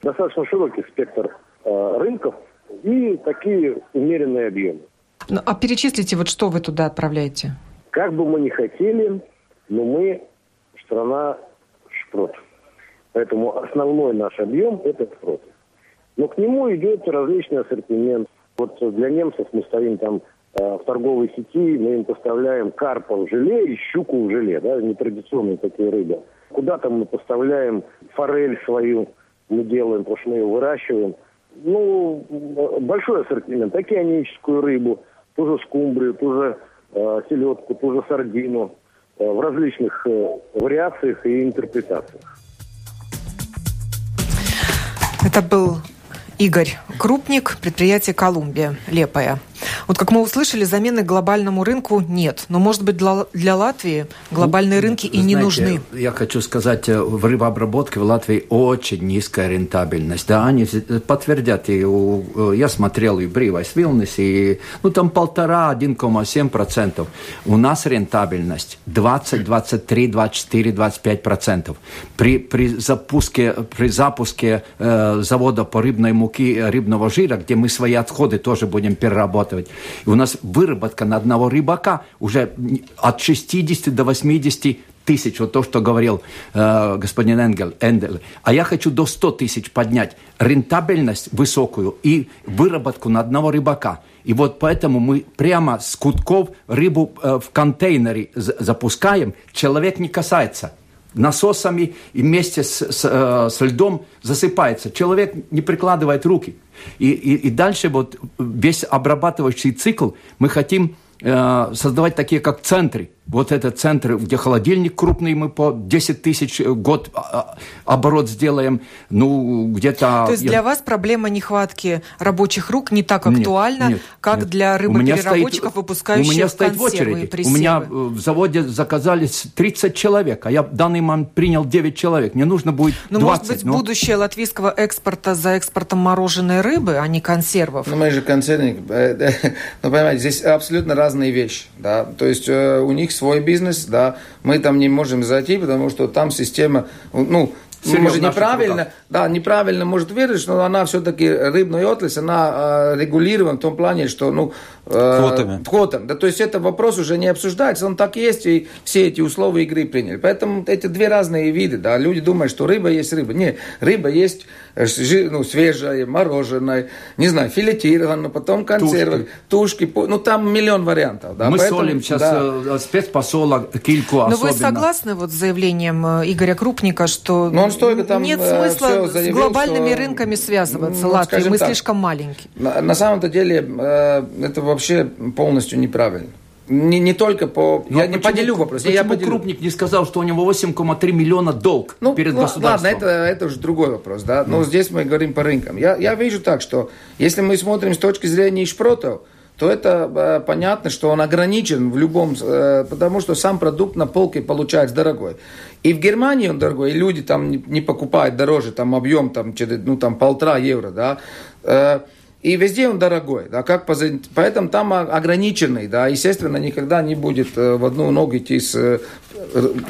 Достаточно 0.03 0.45
широкий 0.47 0.83
спектр 0.91 1.37
э, 1.65 1.97
рынков 1.99 2.35
и 2.83 3.17
такие 3.25 3.79
умеренные 3.95 4.49
объемы. 4.49 4.81
Ну, 5.29 5.41
а 5.45 5.55
перечислите, 5.55 6.17
вот 6.17 6.29
что 6.29 6.49
вы 6.49 6.61
туда 6.61 6.87
отправляете? 6.87 7.53
Как 7.91 8.13
бы 8.13 8.25
мы 8.25 8.41
ни 8.41 8.49
хотели, 8.49 9.21
но 9.69 9.85
мы 9.85 10.23
страна 10.85 11.37
шпрот. 11.89 12.33
Поэтому 13.13 13.59
основной 13.59 14.15
наш 14.15 14.39
объем– 14.39 14.81
это 14.85 15.07
шпрот. 15.17 15.41
Но 16.17 16.29
к 16.29 16.39
нему 16.39 16.73
идет 16.75 17.09
различный 17.09 17.63
ассортимент. 17.63 18.29
Вот 18.57 18.79
для 18.81 19.11
немцев 19.11 19.49
мы 19.53 19.63
стоим 19.63 19.99
там 19.99 20.23
э, 20.55 20.63
в 20.77 20.85
торговой 20.85 21.33
сети, 21.35 21.77
мы 21.79 21.95
им 21.95 22.05
поставляем 22.05 22.71
карпа 22.71 23.17
в 23.17 23.29
желе 23.29 23.67
и 23.67 23.77
щуку 23.77 24.27
в 24.27 24.31
желе, 24.31 24.61
да, 24.61 24.81
нетрадиционные 24.81 25.57
такие 25.57 25.91
рыбы. 25.91 26.21
Куда-то 26.51 26.89
мы 26.89 27.05
поставляем 27.05 27.83
форель 28.15 28.59
свою, 28.65 29.09
мы 29.49 29.65
делаем, 29.65 30.05
потому 30.05 30.19
что 30.19 30.31
мы 30.31 30.37
ее 30.37 30.47
выращиваем. 30.47 31.17
Ну, 31.65 32.25
большой 32.81 33.23
ассортимент, 33.23 33.75
океаническую 33.75 34.61
рыбу– 34.61 35.01
ту 35.37 35.47
же 35.47 35.63
скумбрию, 35.65 36.15
ту 36.15 36.33
же 36.35 36.57
э, 36.93 37.21
селедку, 37.29 37.75
ту 37.75 37.95
же 37.95 38.03
сардину 38.09 38.75
э, 39.19 39.25
в 39.25 39.41
различных 39.41 40.07
э, 40.07 40.29
вариациях 40.55 41.25
и 41.27 41.45
интерпретациях. 41.45 42.39
Это 45.25 45.43
был 45.43 45.77
Игорь 46.39 46.79
Крупник, 46.99 47.57
предприятие 47.61 48.15
«Колумбия», 48.15 48.77
Лепая. 48.91 49.39
Вот 49.87 49.99
как 49.99 50.11
мы 50.11 50.21
услышали, 50.21 50.65
замены 50.65 51.03
глобальному 51.03 51.63
рынку 51.63 52.01
нет. 52.01 52.47
Но, 52.49 52.59
может 52.59 52.83
быть, 52.83 52.97
для, 52.97 53.27
для 53.33 53.55
Латвии 53.55 54.07
глобальные 54.31 54.81
ну, 54.81 54.89
рынки 54.89 55.07
и 55.07 55.11
знаете, 55.11 55.27
не 55.29 55.37
нужны. 55.37 55.81
Я 55.93 56.11
хочу 56.11 56.41
сказать, 56.41 56.89
э, 56.89 57.01
в 57.01 57.25
рыбообработке 57.25 58.01
в 58.01 58.03
Латвии 58.03 58.45
очень 58.49 59.03
низкая 59.03 59.49
рентабельность. 59.49 60.27
Да, 60.27 60.45
они 60.47 60.67
подтвердят. 61.07 61.69
И 61.69 61.85
у, 61.85 62.53
э, 62.53 62.57
я 62.57 62.69
смотрел 62.69 63.21
и 63.21 63.27
Бривайс 63.27 63.77
Вилнес, 63.77 64.19
и 64.19 64.61
ну, 64.83 64.91
там 64.91 65.11
полтора, 65.11 65.73
1,7 65.73 66.49
процентов. 66.49 67.09
У 67.45 67.57
нас 67.57 67.87
рентабельность 67.87 68.79
20, 68.87 69.45
23, 69.45 70.09
24, 70.09 70.73
25 70.73 71.23
процентов. 71.23 71.77
При, 72.17 72.39
при 72.39 72.69
запуске, 72.69 73.53
при 73.53 73.89
запуске 73.89 74.65
э, 74.79 75.21
завода 75.23 75.65
по 75.65 75.81
рыбной 75.81 76.13
муки, 76.13 76.61
рыбного 76.61 77.09
жира, 77.09 77.37
где 77.37 77.55
мы 77.55 77.69
свои 77.69 77.95
отходы 77.95 78.39
тоже 78.39 78.67
будем 78.67 78.97
перерабатывать, 78.97 79.69
и 80.05 80.09
у 80.09 80.15
нас 80.15 80.39
выработка 80.43 81.05
на 81.05 81.17
одного 81.17 81.49
рыбака 81.49 82.03
уже 82.21 82.53
от 82.97 83.21
60 83.21 83.95
до 83.95 84.05
80 84.05 84.79
тысяч, 85.07 85.41
вот 85.41 85.53
то, 85.53 85.63
что 85.63 85.81
говорил 85.81 86.21
э, 86.53 86.97
господин 86.99 87.41
Энгел, 87.41 87.73
Эндел, 87.81 88.21
а 88.43 88.53
я 88.53 88.65
хочу 88.65 88.91
до 88.91 89.07
100 89.07 89.31
тысяч 89.33 89.71
поднять 89.71 90.17
рентабельность 90.39 91.29
высокую 91.33 91.97
и 92.03 92.29
выработку 92.45 93.09
на 93.09 93.21
одного 93.21 93.51
рыбака. 93.51 94.01
И 94.25 94.35
вот 94.35 94.59
поэтому 94.59 94.99
мы 94.99 95.25
прямо 95.37 95.79
с 95.79 95.97
кутков 95.97 96.51
рыбу 96.67 97.13
э, 97.23 97.39
в 97.43 97.51
контейнере 97.51 98.31
запускаем, 98.35 99.35
человек 99.53 99.99
не 100.01 100.09
касается 100.09 100.73
насосами 101.17 101.95
и 102.13 102.23
вместе 102.23 102.63
с, 102.63 102.83
с, 102.83 103.05
э, 103.05 103.49
с 103.51 103.61
льдом 103.61 104.05
засыпается. 104.23 104.91
Человек 104.91 105.35
не 105.51 105.63
прикладывает 105.63 106.27
руки. 106.27 106.57
И, 106.99 107.11
и, 107.11 107.35
и 107.35 107.51
дальше 107.51 107.89
вот 107.89 108.17
весь 108.39 108.85
обрабатывающий 108.89 109.73
цикл 109.73 110.11
мы 110.39 110.49
хотим 110.49 110.97
э, 111.23 111.71
создавать 111.75 112.15
такие 112.15 112.41
как 112.41 112.61
центры 112.61 113.11
вот 113.27 113.51
этот 113.51 113.79
центр, 113.79 114.17
где 114.17 114.37
холодильник 114.37 114.95
крупный, 114.95 115.35
мы 115.35 115.49
по 115.49 115.73
10 115.77 116.23
тысяч 116.23 116.61
год 116.61 117.11
а, 117.13 117.21
а, 117.85 117.95
оборот 117.95 118.29
сделаем, 118.29 118.81
ну, 119.11 119.67
где-то... 119.73 120.25
То 120.27 120.33
есть 120.33 120.47
для 120.47 120.63
вас 120.63 120.79
проблема 120.79 121.29
нехватки 121.29 122.03
рабочих 122.21 122.71
рук 122.71 122.93
не 122.93 123.03
так 123.03 123.27
актуальна, 123.27 123.85
нет, 123.85 123.91
нет, 123.91 124.01
как 124.21 124.41
нет. 124.41 124.49
для 124.49 124.79
рыбопереработчиков, 124.79 125.71
стоит, 125.71 125.77
выпускающих 125.77 126.33
у 126.33 126.35
меня 126.35 126.49
стоит 126.49 126.77
в 126.77 126.83
очереди. 126.83 127.47
У 127.47 127.51
меня 127.51 127.81
в 127.81 128.19
заводе 128.21 128.63
заказались 128.63 129.47
30 129.55 129.95
человек, 129.95 130.47
а 130.47 130.51
я 130.51 130.63
в 130.63 130.73
данный 130.73 131.01
момент 131.01 131.33
принял 131.33 131.65
9 131.65 131.97
человек. 131.97 132.35
Мне 132.35 132.45
нужно 132.45 132.73
будет 132.73 132.95
ну, 133.11 133.19
20. 133.19 133.41
может 133.41 133.57
быть, 133.57 133.65
но... 133.65 133.73
будущее 133.73 134.17
латвийского 134.17 134.73
экспорта 134.77 135.35
за 135.35 135.51
экспортом 135.51 135.99
мороженой 135.99 136.61
рыбы, 136.61 136.99
а 136.99 137.07
не 137.09 137.21
консервов? 137.21 137.89
Ну, 137.89 137.97
мы 137.97 138.11
же 138.11 138.23
консервник. 138.23 138.79
Э, 138.89 139.33
ну, 139.83 139.91
понимаете, 139.91 140.21
здесь 140.21 140.43
абсолютно 140.43 140.95
разные 140.95 141.33
вещи. 141.33 141.65
Да? 141.79 142.05
То 142.05 142.25
есть 142.25 142.49
э, 142.49 142.81
у 142.81 142.93
них 142.93 143.11
свой 143.17 143.41
бизнес, 143.41 143.85
да, 143.87 144.17
мы 144.43 144.59
там 144.59 144.79
не 144.79 144.89
можем 144.89 145.25
зайти, 145.25 145.57
потому 145.59 145.91
что 145.91 146.07
там 146.09 146.31
система, 146.31 146.87
ну, 147.13 147.53
Серьезно, 147.87 148.09
может, 148.09 148.23
неправильно, 148.23 148.89
да, 149.11 149.29
неправильно 149.29 149.85
может 149.85 150.11
выразить, 150.11 150.49
но 150.49 150.61
она 150.61 150.85
все-таки 150.85 151.29
рыбная 151.29 151.87
отрасль, 151.87 152.21
она 152.21 152.53
э, 152.95 153.01
регулирована 153.01 153.59
в 153.59 153.61
том 153.61 153.77
плане, 153.77 154.09
что, 154.09 154.31
ну, 154.31 154.53
э, 154.87 155.19
квотами. 155.19 155.65
квотам. 155.65 156.07
Да, 156.07 156.15
то 156.15 156.27
есть 156.27 156.41
это 156.41 156.61
вопрос 156.61 156.99
уже 156.99 157.19
не 157.19 157.29
обсуждается, 157.29 157.87
он 157.87 157.97
так 157.97 158.17
есть, 158.17 158.47
и 158.47 158.69
все 158.85 159.09
эти 159.09 159.21
условия 159.21 159.65
игры 159.65 159.85
приняли. 159.87 160.17
Поэтому 160.17 160.65
эти 160.67 160.87
две 160.87 161.09
разные 161.09 161.51
виды, 161.51 161.79
да, 161.79 161.99
люди 161.99 162.21
думают, 162.21 162.51
что 162.51 162.67
рыба 162.67 162.89
есть 162.89 163.13
рыба. 163.13 163.33
Не, 163.33 163.57
рыба 163.81 164.09
есть 164.09 164.47
э, 164.75 164.87
ну, 165.31 165.45
свежая, 165.45 166.07
мороженое, 166.07 166.89
не 167.17 167.29
знаю, 167.29 167.51
филетированная, 167.51 168.31
потом 168.31 168.65
консервы, 168.65 169.29
тушки, 169.49 169.87
тушки 169.87 170.09
ну, 170.09 170.19
там 170.19 170.53
миллион 170.53 170.85
вариантов. 170.85 171.37
Да, 171.37 171.51
Мы 171.51 171.59
Поэтому, 171.59 171.81
солим 171.81 172.03
сейчас 172.03 172.21
да. 172.21 172.41
Э, 172.43 172.79
спецпосола 172.79 173.69
кильку 173.83 174.17
Но 174.17 174.27
особенно. 174.27 174.53
вы 174.53 174.59
согласны 174.59 175.15
вот 175.15 175.31
с 175.31 175.35
заявлением 175.35 176.05
э, 176.07 176.33
Игоря 176.33 176.55
Крупника, 176.55 177.07
что... 177.07 177.51
Но 177.51 177.65
он 177.65 177.71
столько 177.77 178.05
там 178.05 178.23
Нет 178.23 178.41
э, 178.41 178.71
смысла 178.71 179.09
заявил, 179.09 179.37
с 179.37 179.39
глобальными 179.39 179.89
что, 179.89 179.99
рынками 179.99 180.35
связываться, 180.35 181.03
ну, 181.03 181.11
Латвии, 181.11 181.49
мы 181.49 181.59
так, 181.59 181.69
слишком 181.69 181.97
маленькие. 181.97 182.49
На, 182.57 182.81
на 182.81 182.95
самом-то 182.95 183.29
деле 183.29 183.65
э, 183.79 184.25
это 184.43 184.61
вообще 184.61 185.05
полностью 185.05 185.79
неправильно. 185.79 186.31
Не, 186.69 186.99
не 186.99 187.13
только 187.13 187.47
по... 187.47 187.87
Но 187.89 187.99
я 188.01 188.07
почему, 188.07 188.17
не 188.17 188.23
поделю 188.23 188.55
вопрос. 188.57 188.83
Почему 188.83 188.95
я 188.95 189.05
поделю. 189.05 189.31
Крупник 189.31 189.61
не 189.61 189.71
сказал, 189.71 190.05
что 190.05 190.21
у 190.21 190.23
него 190.25 190.51
8,3 190.51 191.13
миллиона 191.13 191.53
долг 191.53 191.97
ну, 192.01 192.15
перед 192.15 192.35
государством? 192.35 192.93
Ладно, 192.93 192.97
это, 192.97 193.07
это 193.07 193.47
уже 193.47 193.61
другой 193.61 193.91
вопрос. 193.91 194.25
Да? 194.25 194.45
Но 194.47 194.63
mm. 194.63 194.65
здесь 194.65 194.91
мы 194.91 195.05
говорим 195.05 195.33
по 195.33 195.45
рынкам. 195.45 195.77
Я, 195.77 195.97
я 195.97 196.15
вижу 196.17 196.41
так, 196.41 196.63
что 196.63 196.91
если 197.19 197.41
мы 197.41 197.57
смотрим 197.57 197.95
с 197.95 197.99
точки 197.99 198.27
зрения 198.27 198.67
шпротов, 198.67 199.21
то 199.59 199.71
это 199.71 200.11
э, 200.15 200.41
понятно, 200.47 200.91
что 200.91 201.09
он 201.09 201.21
ограничен 201.21 201.91
в 201.91 201.97
любом, 201.97 202.37
э, 202.41 202.85
потому 202.89 203.21
что 203.21 203.35
сам 203.35 203.59
продукт 203.59 203.97
на 203.97 204.07
полке 204.07 204.43
получается 204.43 204.95
дорогой. 204.95 205.37
И 205.87 205.93
в 205.93 206.01
Германии 206.01 206.49
он 206.49 206.59
дорогой, 206.59 206.91
и 206.91 206.95
люди 206.95 207.23
там 207.23 207.49
не, 207.49 207.81
покупают 207.81 208.35
дороже, 208.35 208.73
там 208.73 208.93
объем 208.97 209.31
там, 209.31 209.55
ну, 209.85 209.97
там 209.97 210.19
полтора 210.19 210.59
евро, 210.59 210.91
да. 210.91 211.19
Э, 211.63 212.01
и 212.43 212.57
везде 212.57 212.89
он 212.89 212.99
дорогой, 212.99 213.45
да, 213.49 213.63
как 213.63 213.87
поэтому 214.35 214.69
там 214.69 214.93
ограниченный, 214.93 215.87
да, 215.87 216.09
естественно, 216.09 216.57
никогда 216.57 217.03
не 217.03 217.15
будет 217.15 217.55
в 217.55 217.85
одну 217.85 218.11
ногу 218.11 218.37
идти 218.37 218.59
с 218.59 219.01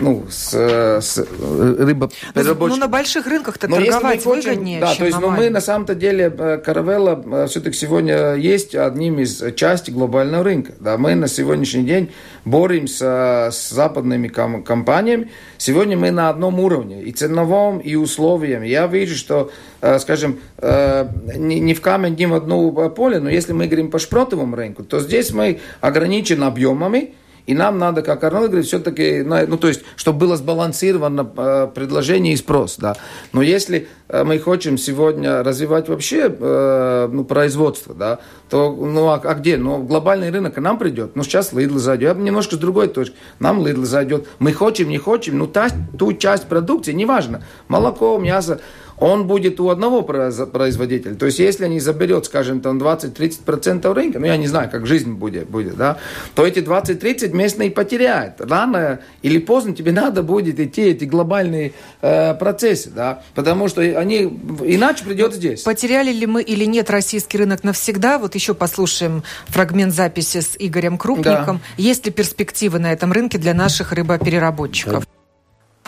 ну, 0.00 0.24
с, 0.28 0.54
с 0.54 1.18
рыбопереработчиком. 1.18 2.68
Ну, 2.68 2.76
на 2.76 2.88
больших 2.88 3.26
рынках-то 3.26 3.68
торговать 3.68 4.24
хотим, 4.24 4.30
выгоднее, 4.30 4.80
Да, 4.80 4.94
то 4.94 5.04
есть, 5.04 5.20
но 5.20 5.30
мы 5.30 5.50
на 5.50 5.60
самом-то 5.60 5.94
деле, 5.94 6.32
э, 6.36 6.58
Каравелла 6.58 7.22
э, 7.24 7.46
все-таки 7.48 7.76
сегодня 7.76 8.34
есть 8.34 8.74
одним 8.74 9.18
из 9.20 9.42
части 9.54 9.90
глобального 9.90 10.44
рынка. 10.44 10.72
Да, 10.80 10.98
мы 10.98 11.14
на 11.14 11.28
сегодняшний 11.28 11.84
день 11.84 12.10
боремся 12.44 13.48
с 13.52 13.70
западными 13.70 14.28
компаниями. 14.28 15.30
Сегодня 15.58 15.96
мы 15.96 16.10
на 16.10 16.28
одном 16.28 16.60
уровне, 16.60 17.02
и 17.02 17.12
ценовом, 17.12 17.78
и 17.78 17.94
условиям. 17.94 18.62
Я 18.62 18.86
вижу, 18.86 19.16
что, 19.16 19.50
э, 19.80 19.98
скажем, 19.98 20.38
не 20.62 21.74
в 21.74 21.80
камень, 21.80 22.16
не 22.16 22.26
в 22.26 22.34
одно 22.34 22.90
поле, 22.90 23.20
но 23.20 23.30
если 23.30 23.52
мы 23.52 23.66
говорим 23.66 23.90
по 23.90 23.98
шпротовому 23.98 24.56
рынку, 24.56 24.84
то 24.84 25.00
здесь 25.00 25.32
мы 25.32 25.60
ограничены 25.80 26.44
объемами, 26.44 27.14
и 27.46 27.54
нам 27.54 27.78
надо, 27.78 28.02
как 28.02 28.24
Арнольд 28.24 28.48
говорит, 28.48 28.66
все-таки, 28.66 29.22
ну, 29.22 29.56
то 29.56 29.68
есть, 29.68 29.82
чтобы 29.94 30.18
было 30.18 30.36
сбалансировано 30.36 31.30
э, 31.36 31.68
предложение 31.72 32.34
и 32.34 32.36
спрос, 32.36 32.76
да. 32.76 32.96
Но 33.32 33.40
если 33.40 33.86
э, 34.08 34.24
мы 34.24 34.40
хотим 34.40 34.76
сегодня 34.76 35.44
развивать 35.44 35.88
вообще 35.88 36.26
э, 36.28 37.08
ну, 37.10 37.24
производство, 37.24 37.94
да, 37.94 38.18
то, 38.50 38.72
ну, 38.72 39.08
а, 39.08 39.20
а 39.22 39.34
где? 39.34 39.56
Ну, 39.56 39.82
глобальный 39.82 40.30
рынок 40.30 40.54
к 40.54 40.58
нам 40.58 40.76
придет. 40.76 41.14
Ну, 41.14 41.22
сейчас 41.22 41.52
Lidl 41.52 41.78
зайдет. 41.78 42.16
Я 42.16 42.22
немножко 42.22 42.56
с 42.56 42.58
другой 42.58 42.88
точки. 42.88 43.14
Нам 43.38 43.64
Lidl 43.64 43.84
зайдет. 43.84 44.26
Мы 44.40 44.52
хотим, 44.52 44.88
не 44.88 44.98
хотим, 44.98 45.38
ну, 45.38 45.46
та, 45.46 45.68
ту 45.96 46.12
часть 46.14 46.48
продукции, 46.48 46.92
неважно, 46.92 47.44
молоко, 47.68 48.18
мясо, 48.18 48.60
он 48.98 49.26
будет 49.26 49.60
у 49.60 49.68
одного 49.68 50.02
производителя. 50.02 51.14
То 51.14 51.26
есть, 51.26 51.38
если 51.38 51.64
они 51.64 51.80
заберет, 51.80 52.26
скажем, 52.26 52.60
там 52.60 52.78
20-30% 52.78 53.92
рынка, 53.92 54.18
ну, 54.18 54.26
я 54.26 54.36
не 54.36 54.46
знаю, 54.46 54.70
как 54.70 54.86
жизнь 54.86 55.12
будет, 55.12 55.48
будет 55.48 55.76
да, 55.76 55.98
то 56.34 56.46
эти 56.46 56.60
20-30 56.60 57.32
местные 57.34 57.70
потеряют. 57.70 58.40
Рано 58.40 59.00
или 59.22 59.38
поздно 59.38 59.74
тебе 59.74 59.92
надо 59.92 60.22
будет 60.22 60.58
идти 60.60 60.82
эти 60.82 61.04
глобальные 61.04 61.72
э, 62.00 62.34
процессы, 62.34 62.90
да, 62.90 63.22
потому 63.34 63.68
что 63.68 63.80
они, 63.80 64.22
иначе 64.64 65.04
придет 65.04 65.34
здесь. 65.34 65.62
Потеряли 65.62 66.12
ли 66.12 66.26
мы 66.26 66.42
или 66.42 66.64
нет 66.64 66.90
российский 66.90 67.38
рынок 67.38 67.64
навсегда? 67.64 68.18
Вот 68.18 68.34
еще 68.34 68.54
послушаем 68.54 69.22
фрагмент 69.46 69.94
записи 69.94 70.40
с 70.40 70.56
Игорем 70.58 70.98
Крупником. 70.98 71.56
Да. 71.56 71.82
Есть 71.82 72.06
ли 72.06 72.12
перспективы 72.12 72.78
на 72.78 72.92
этом 72.92 73.12
рынке 73.12 73.38
для 73.38 73.54
наших 73.54 73.92
рыбопереработчиков? 73.92 75.06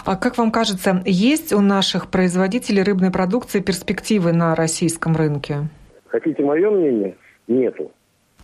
А 0.05 0.17
как 0.17 0.39
вам 0.39 0.51
кажется, 0.51 1.03
есть 1.05 1.53
у 1.53 1.61
наших 1.61 2.11
производителей 2.11 2.83
рыбной 2.83 3.11
продукции 3.11 3.61
перспективы 3.61 4.33
на 4.33 4.55
российском 4.55 5.17
рынке? 5.17 5.69
Хотите 6.07 6.43
мое 6.43 6.71
мнение? 6.71 7.17
Нету. 7.47 7.91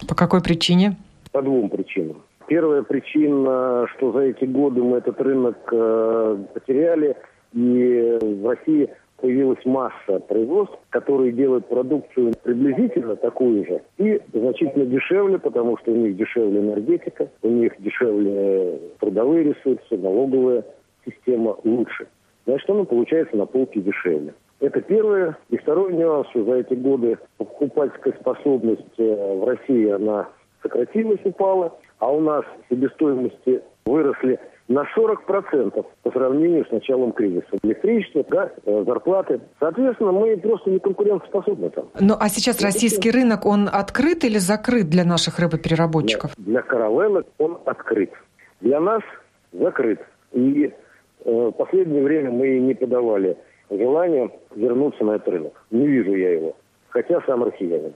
По 0.08 0.14
какой 0.14 0.42
причине? 0.42 0.96
По 1.32 1.42
двум 1.42 1.68
причинам. 1.68 2.22
Первая 2.46 2.82
причина, 2.82 3.86
что 3.96 4.12
за 4.12 4.20
эти 4.20 4.44
годы 4.44 4.82
мы 4.82 4.98
этот 4.98 5.20
рынок 5.20 5.56
э, 5.72 6.38
потеряли, 6.52 7.16
и 7.54 8.18
в 8.20 8.46
России 8.46 8.90
появилась 9.16 9.64
масса 9.64 10.20
производств, 10.28 10.76
которые 10.90 11.32
делают 11.32 11.66
продукцию 11.68 12.34
приблизительно 12.42 13.16
такую 13.16 13.64
же 13.64 13.80
и 13.96 14.20
значительно 14.34 14.84
дешевле, 14.84 15.38
потому 15.38 15.78
что 15.78 15.92
у 15.92 15.96
них 15.96 16.16
дешевле 16.16 16.60
энергетика, 16.60 17.28
у 17.42 17.48
них 17.48 17.72
дешевле 17.78 18.78
трудовые 19.00 19.44
ресурсы, 19.44 19.96
налоговые 19.96 20.64
система 21.04 21.56
лучше. 21.64 22.06
Значит, 22.46 22.68
оно 22.68 22.84
получается 22.84 23.36
на 23.36 23.46
полке 23.46 23.80
дешевле. 23.80 24.34
Это 24.60 24.80
первое. 24.80 25.36
И 25.50 25.56
второй 25.56 25.94
нюанс, 25.94 26.28
что 26.30 26.44
за 26.44 26.54
эти 26.56 26.74
годы 26.74 27.18
покупательская 27.38 28.14
способность 28.20 28.98
э, 28.98 29.38
в 29.38 29.44
России, 29.44 29.90
она 29.90 30.28
сократилась, 30.62 31.20
упала, 31.24 31.76
а 31.98 32.10
у 32.10 32.20
нас 32.20 32.44
себестоимости 32.70 33.62
выросли 33.84 34.38
на 34.68 34.84
40% 34.96 35.84
по 36.02 36.10
сравнению 36.10 36.64
с 36.66 36.70
началом 36.70 37.12
кризиса. 37.12 37.46
Электричество, 37.62 38.24
газ, 38.26 38.50
э, 38.64 38.84
зарплаты. 38.86 39.40
Соответственно, 39.60 40.12
мы 40.12 40.36
просто 40.38 40.70
не 40.70 40.78
конкурентоспособны 40.78 41.70
там. 41.70 41.88
Ну, 42.00 42.14
а 42.18 42.28
сейчас 42.28 42.62
российский 42.62 43.10
рынок, 43.10 43.44
он 43.44 43.68
открыт 43.70 44.24
или 44.24 44.38
закрыт 44.38 44.88
для 44.88 45.04
наших 45.04 45.38
рыбопереработчиков? 45.38 46.34
Для, 46.36 46.44
для 46.52 46.62
каравелла 46.62 47.24
он 47.38 47.58
открыт. 47.66 48.12
Для 48.62 48.80
нас 48.80 49.02
закрыт. 49.52 50.00
И 50.32 50.72
в 51.24 51.52
последнее 51.52 52.02
время 52.02 52.30
мы 52.30 52.58
не 52.58 52.74
подавали 52.74 53.36
желание 53.70 54.30
вернуться 54.54 55.04
на 55.04 55.12
этот 55.12 55.28
рынок. 55.28 55.64
Не 55.70 55.86
вижу 55.86 56.14
я 56.14 56.32
его, 56.32 56.56
хотя 56.88 57.20
сам 57.26 57.44
россиянин. 57.44 57.94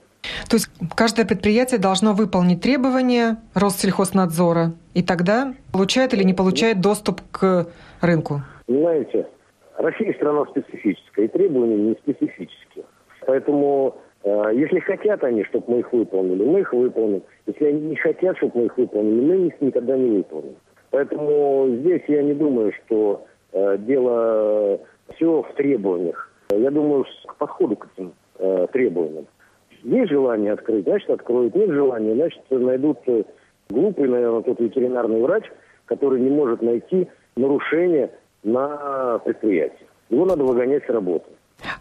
То 0.49 0.55
есть 0.55 0.69
каждое 0.95 1.25
предприятие 1.25 1.79
должно 1.79 2.13
выполнить 2.13 2.61
требования 2.61 3.37
Россельхознадзора, 3.53 4.73
и 4.93 5.03
тогда 5.03 5.53
получает 5.71 6.13
или 6.13 6.23
не 6.23 6.33
получает 6.33 6.81
доступ 6.81 7.21
к 7.31 7.67
рынку? 8.01 8.41
Знаете, 8.67 9.27
Россия 9.77 10.13
страна 10.13 10.45
специфическая, 10.45 11.25
и 11.25 11.27
требования 11.27 11.77
не 11.77 11.93
специфические. 11.93 12.85
Поэтому 13.25 13.95
э, 14.23 14.51
если 14.55 14.79
хотят 14.79 15.23
они, 15.23 15.43
чтобы 15.45 15.65
мы 15.67 15.79
их 15.79 15.93
выполнили, 15.93 16.43
мы 16.43 16.61
их 16.61 16.73
выполним. 16.73 17.21
Если 17.45 17.65
они 17.65 17.81
не 17.81 17.95
хотят, 17.95 18.37
чтобы 18.37 18.53
мы 18.55 18.65
их 18.65 18.77
выполнили, 18.77 19.21
мы 19.21 19.47
их 19.47 19.61
никогда 19.61 19.97
не 19.97 20.17
выполним. 20.17 20.55
Поэтому 20.91 21.67
здесь 21.79 22.01
я 22.07 22.23
не 22.23 22.33
думаю, 22.33 22.73
что 22.85 23.25
э, 23.51 23.77
дело 23.79 24.79
все 25.15 25.41
в 25.43 25.53
требованиях. 25.55 26.31
Я 26.51 26.71
думаю, 26.71 27.05
к 27.27 27.35
подходу 27.35 27.75
к 27.75 27.87
этим 27.93 28.13
э, 28.39 28.67
требованиям. 28.73 29.27
Есть 29.83 30.11
желание 30.11 30.53
открыть, 30.53 30.85
значит, 30.85 31.09
откроют. 31.09 31.55
Нет 31.55 31.69
желания, 31.69 32.15
значит, 32.15 32.41
найдут 32.49 32.99
э, 33.07 33.23
глупый, 33.69 34.07
наверное, 34.07 34.41
тот 34.41 34.59
ветеринарный 34.59 35.21
врач, 35.21 35.45
который 35.85 36.19
не 36.19 36.29
может 36.29 36.61
найти 36.61 37.07
нарушение 37.35 38.11
на 38.43 39.19
предприятии. 39.19 39.87
Его 40.09 40.25
надо 40.25 40.43
выгонять 40.43 40.85
с 40.85 40.89
работы. 40.89 41.29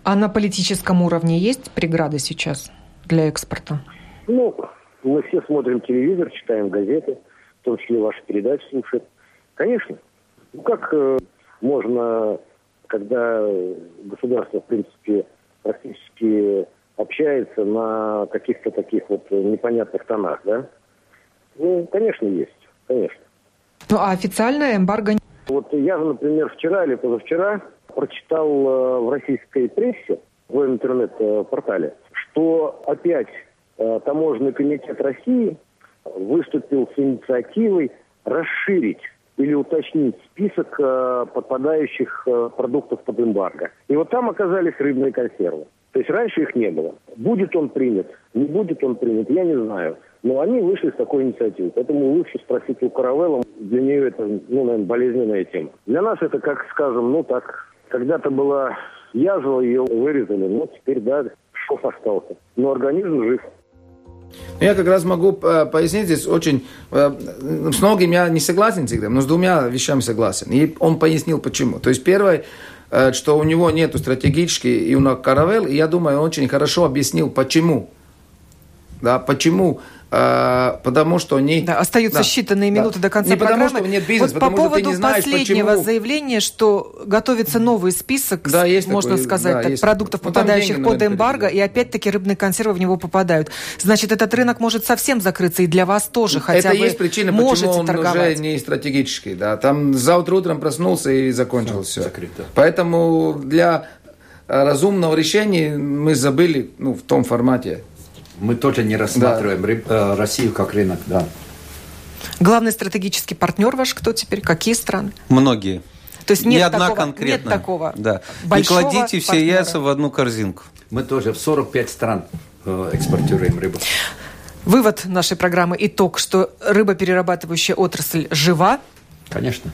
А 0.04 0.16
на 0.16 0.28
политическом 0.28 1.02
уровне 1.02 1.38
есть 1.38 1.70
преграды 1.72 2.18
сейчас 2.18 2.70
для 3.06 3.28
экспорта? 3.28 3.80
Ну, 4.26 4.54
мы 5.02 5.22
все 5.22 5.40
смотрим 5.42 5.80
телевизор, 5.80 6.30
читаем 6.30 6.68
газеты, 6.68 7.18
в 7.60 7.64
том 7.64 7.78
числе 7.78 7.98
ваши 7.98 8.22
передачи 8.26 8.64
слушаем. 8.70 9.04
Конечно. 9.54 9.96
Ну 10.52 10.62
как 10.62 10.92
э, 10.92 11.18
можно, 11.60 12.38
когда 12.86 13.46
государство, 14.04 14.60
в 14.60 14.64
принципе, 14.64 15.26
практически 15.62 16.66
общается 16.96 17.64
на 17.64 18.26
каких-то 18.26 18.70
таких 18.70 19.08
вот 19.08 19.30
непонятных 19.30 20.04
тонах, 20.04 20.40
да? 20.44 20.66
Ну, 21.56 21.86
конечно, 21.90 22.26
есть. 22.26 22.52
Конечно. 22.86 23.20
Ну, 23.90 23.96
а 23.98 24.12
официальная 24.12 24.76
эмбарго... 24.76 25.12
Вот 25.48 25.72
я 25.72 25.98
же, 25.98 26.04
например, 26.04 26.50
вчера 26.50 26.84
или 26.84 26.94
позавчера 26.94 27.62
прочитал 27.94 28.48
э, 28.48 29.00
в 29.00 29.10
российской 29.10 29.68
прессе, 29.68 30.20
в 30.48 30.64
интернет-портале, 30.64 31.94
что 32.12 32.82
опять 32.86 33.28
э, 33.76 34.00
Таможенный 34.04 34.52
комитет 34.52 35.00
России 35.00 35.56
выступил 36.16 36.88
с 36.94 36.98
инициативой 36.98 37.90
расширить 38.24 39.00
или 39.36 39.54
уточнить 39.54 40.16
список 40.32 40.74
э, 40.78 41.26
подпадающих 41.32 42.26
продуктов 42.56 43.02
под 43.02 43.20
эмбарго. 43.20 43.70
И 43.88 43.96
вот 43.96 44.10
там 44.10 44.28
оказались 44.28 44.74
рыбные 44.78 45.12
консервы. 45.12 45.66
То 45.92 46.00
есть 46.00 46.10
раньше 46.10 46.42
их 46.42 46.54
не 46.54 46.70
было. 46.70 46.94
Будет 47.16 47.56
он 47.56 47.70
принят, 47.70 48.06
не 48.34 48.44
будет 48.44 48.82
он 48.84 48.96
принят, 48.96 49.30
я 49.30 49.44
не 49.44 49.56
знаю. 49.56 49.96
Но 50.22 50.40
они 50.40 50.60
вышли 50.60 50.90
с 50.90 50.94
такой 50.94 51.24
инициативой. 51.24 51.70
Поэтому 51.74 52.12
лучше 52.12 52.38
спросить 52.38 52.82
у 52.82 52.90
Каравелла. 52.90 53.42
Для 53.58 53.80
нее 53.80 54.08
это, 54.08 54.24
ну, 54.48 54.64
наверное, 54.64 54.86
болезненная 54.86 55.44
тема. 55.44 55.70
Для 55.86 56.02
нас 56.02 56.18
это, 56.20 56.40
как 56.40 56.66
скажем, 56.70 57.12
ну 57.12 57.22
так, 57.22 57.66
когда-то 57.88 58.30
была 58.30 58.76
язва, 59.12 59.60
ее 59.60 59.82
вырезали. 59.82 60.48
Ну, 60.48 60.68
теперь, 60.74 61.00
да, 61.00 61.24
шов 61.52 61.84
остался. 61.84 62.36
Но 62.56 62.72
организм 62.72 63.24
жив. 63.24 63.40
Я 64.60 64.74
как 64.74 64.86
раз 64.86 65.04
могу 65.04 65.38
э, 65.42 65.66
пояснить 65.66 66.06
здесь 66.06 66.26
очень... 66.26 66.66
Э, 66.90 67.12
с 67.72 67.80
многим 67.80 68.10
я 68.10 68.28
не 68.28 68.40
согласен 68.40 68.86
всегда, 68.86 69.08
но 69.08 69.20
с 69.20 69.26
двумя 69.26 69.66
вещами 69.68 70.00
согласен. 70.00 70.50
И 70.50 70.74
он 70.80 70.98
пояснил, 70.98 71.38
почему. 71.38 71.78
То 71.78 71.90
есть, 71.90 72.02
первое, 72.02 72.44
э, 72.90 73.12
что 73.12 73.38
у 73.38 73.44
него 73.44 73.70
нет 73.70 73.96
стратегически 73.96 74.66
и 74.66 74.94
у 74.94 75.00
нас 75.00 75.18
каравел, 75.22 75.66
и 75.66 75.76
я 75.76 75.86
думаю, 75.86 76.18
он 76.18 76.24
очень 76.24 76.48
хорошо 76.48 76.84
объяснил, 76.84 77.30
почему. 77.30 77.90
Да, 79.00 79.20
почему 79.20 79.80
потому 80.10 81.18
что 81.18 81.36
они... 81.36 81.60
Да, 81.62 81.78
остаются 81.78 82.20
да, 82.20 82.24
считанные 82.24 82.70
минуты 82.70 82.98
да. 82.98 83.08
до 83.08 83.10
конца 83.10 83.30
не 83.30 83.36
программы. 83.36 83.64
потому, 83.64 83.84
что 83.84 83.88
нет 83.90 84.06
бизнеса, 84.06 84.34
вот 84.34 84.40
потому 84.40 84.56
по 84.56 84.62
поводу 84.62 84.78
что 84.78 84.84
ты 84.84 84.90
не 84.90 84.96
знаешь, 84.96 85.24
последнего 85.24 85.66
почему... 85.66 85.84
заявления, 85.84 86.40
что 86.40 87.02
готовится 87.04 87.58
новый 87.58 87.92
список, 87.92 88.48
да, 88.50 88.64
есть 88.64 88.88
можно 88.88 89.12
такой, 89.12 89.24
сказать, 89.24 89.54
да, 89.54 89.62
так, 89.62 89.70
есть 89.72 89.82
продуктов, 89.82 90.20
такой. 90.20 90.32
попадающих 90.32 90.78
ну, 90.78 90.88
под 90.88 91.02
эмбарго, 91.02 91.46
и 91.46 91.58
опять-таки 91.58 92.10
рыбные 92.10 92.36
консервы 92.36 92.74
в 92.74 92.80
него 92.80 92.96
попадают. 92.96 93.50
Значит, 93.78 94.12
этот 94.12 94.32
рынок 94.32 94.60
может 94.60 94.86
совсем 94.86 95.20
закрыться, 95.20 95.62
и 95.62 95.66
для 95.66 95.84
вас 95.84 96.08
тоже, 96.08 96.40
хотя 96.40 96.70
Это 96.70 96.78
вы 96.78 96.86
есть 96.86 96.98
причина, 96.98 97.32
почему 97.32 97.72
он 97.72 97.86
торговать. 97.86 98.34
уже 98.34 98.42
не 98.42 98.58
стратегический. 98.58 99.34
Да. 99.34 99.56
Там 99.58 99.92
завтра 99.94 100.36
утром 100.36 100.58
проснулся 100.60 101.10
и 101.10 101.30
закончил 101.32 101.82
все. 101.82 102.00
все. 102.00 102.02
Закрыто. 102.02 102.44
Поэтому 102.54 103.38
для 103.44 103.88
разумного 104.46 105.14
решения 105.14 105.76
мы 105.76 106.14
забыли 106.14 106.70
ну, 106.78 106.94
в 106.94 107.02
том 107.02 107.24
формате. 107.24 107.82
Мы 108.40 108.54
тоже 108.54 108.84
не 108.84 108.96
рассматриваем 108.96 109.62
да. 109.62 110.12
Э, 110.12 110.14
Россию 110.14 110.52
как 110.52 110.72
рынок, 110.74 111.00
да. 111.06 111.26
Главный 112.40 112.72
стратегический 112.72 113.34
партнер 113.34 113.74
ваш 113.76 113.94
кто 113.94 114.12
теперь? 114.12 114.40
Какие 114.40 114.74
страны? 114.74 115.12
Многие. 115.28 115.82
То 116.24 116.32
есть 116.32 116.44
нет 116.44 116.60
Ни 116.60 116.62
одна 116.62 116.78
такого, 116.80 116.96
конкретно. 116.96 117.32
Нет 117.32 117.44
такого 117.44 117.94
да. 117.96 118.20
Не 118.44 118.62
кладите 118.62 119.18
все 119.18 119.28
партнера. 119.28 119.56
яйца 119.56 119.80
в 119.80 119.88
одну 119.88 120.10
корзинку. 120.10 120.64
Мы 120.90 121.02
тоже 121.02 121.32
в 121.32 121.38
45 121.38 121.90
стран 121.90 122.24
э, 122.64 122.90
экспортируем 122.92 123.58
рыбу. 123.58 123.78
Вывод 124.64 125.06
нашей 125.06 125.36
программы, 125.36 125.76
итог, 125.78 126.18
что 126.18 126.50
рыбоперерабатывающая 126.60 127.74
отрасль 127.74 128.28
жива. 128.30 128.80
Конечно. 129.30 129.72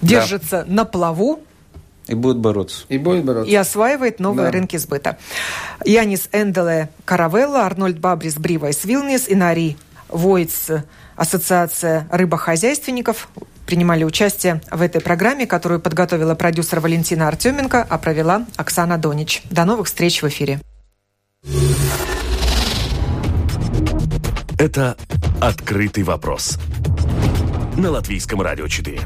Держится 0.00 0.64
да. 0.66 0.72
на 0.72 0.84
плаву, 0.84 1.40
и 2.06 2.14
будет 2.14 2.38
бороться. 2.38 2.84
И 2.88 2.98
будет 2.98 3.24
бороться. 3.24 3.50
И 3.50 3.54
осваивает 3.54 4.20
новые 4.20 4.46
да. 4.46 4.52
рынки 4.52 4.76
сбыта. 4.76 5.18
Янис 5.84 6.28
Энделе 6.32 6.90
Каравелла, 7.04 7.62
Арнольд 7.62 7.98
Бабрис 7.98 8.36
Бривайс 8.36 8.84
Вилнис, 8.84 9.24
Инари 9.28 9.76
Войц, 10.08 10.70
Ассоциация 11.16 12.06
рыбохозяйственников 12.10 13.28
принимали 13.66 14.04
участие 14.04 14.60
в 14.70 14.80
этой 14.80 15.00
программе, 15.00 15.46
которую 15.46 15.80
подготовила 15.80 16.34
продюсер 16.34 16.78
Валентина 16.80 17.26
Артеменко, 17.26 17.84
а 17.88 17.98
провела 17.98 18.46
Оксана 18.56 18.96
Донич. 18.98 19.42
До 19.50 19.64
новых 19.64 19.86
встреч 19.86 20.22
в 20.22 20.28
эфире. 20.28 20.60
Это 24.58 24.96
«Открытый 25.40 26.04
вопрос» 26.04 26.58
на 27.76 27.90
Латвийском 27.90 28.40
радио 28.40 28.68
4. 28.68 29.00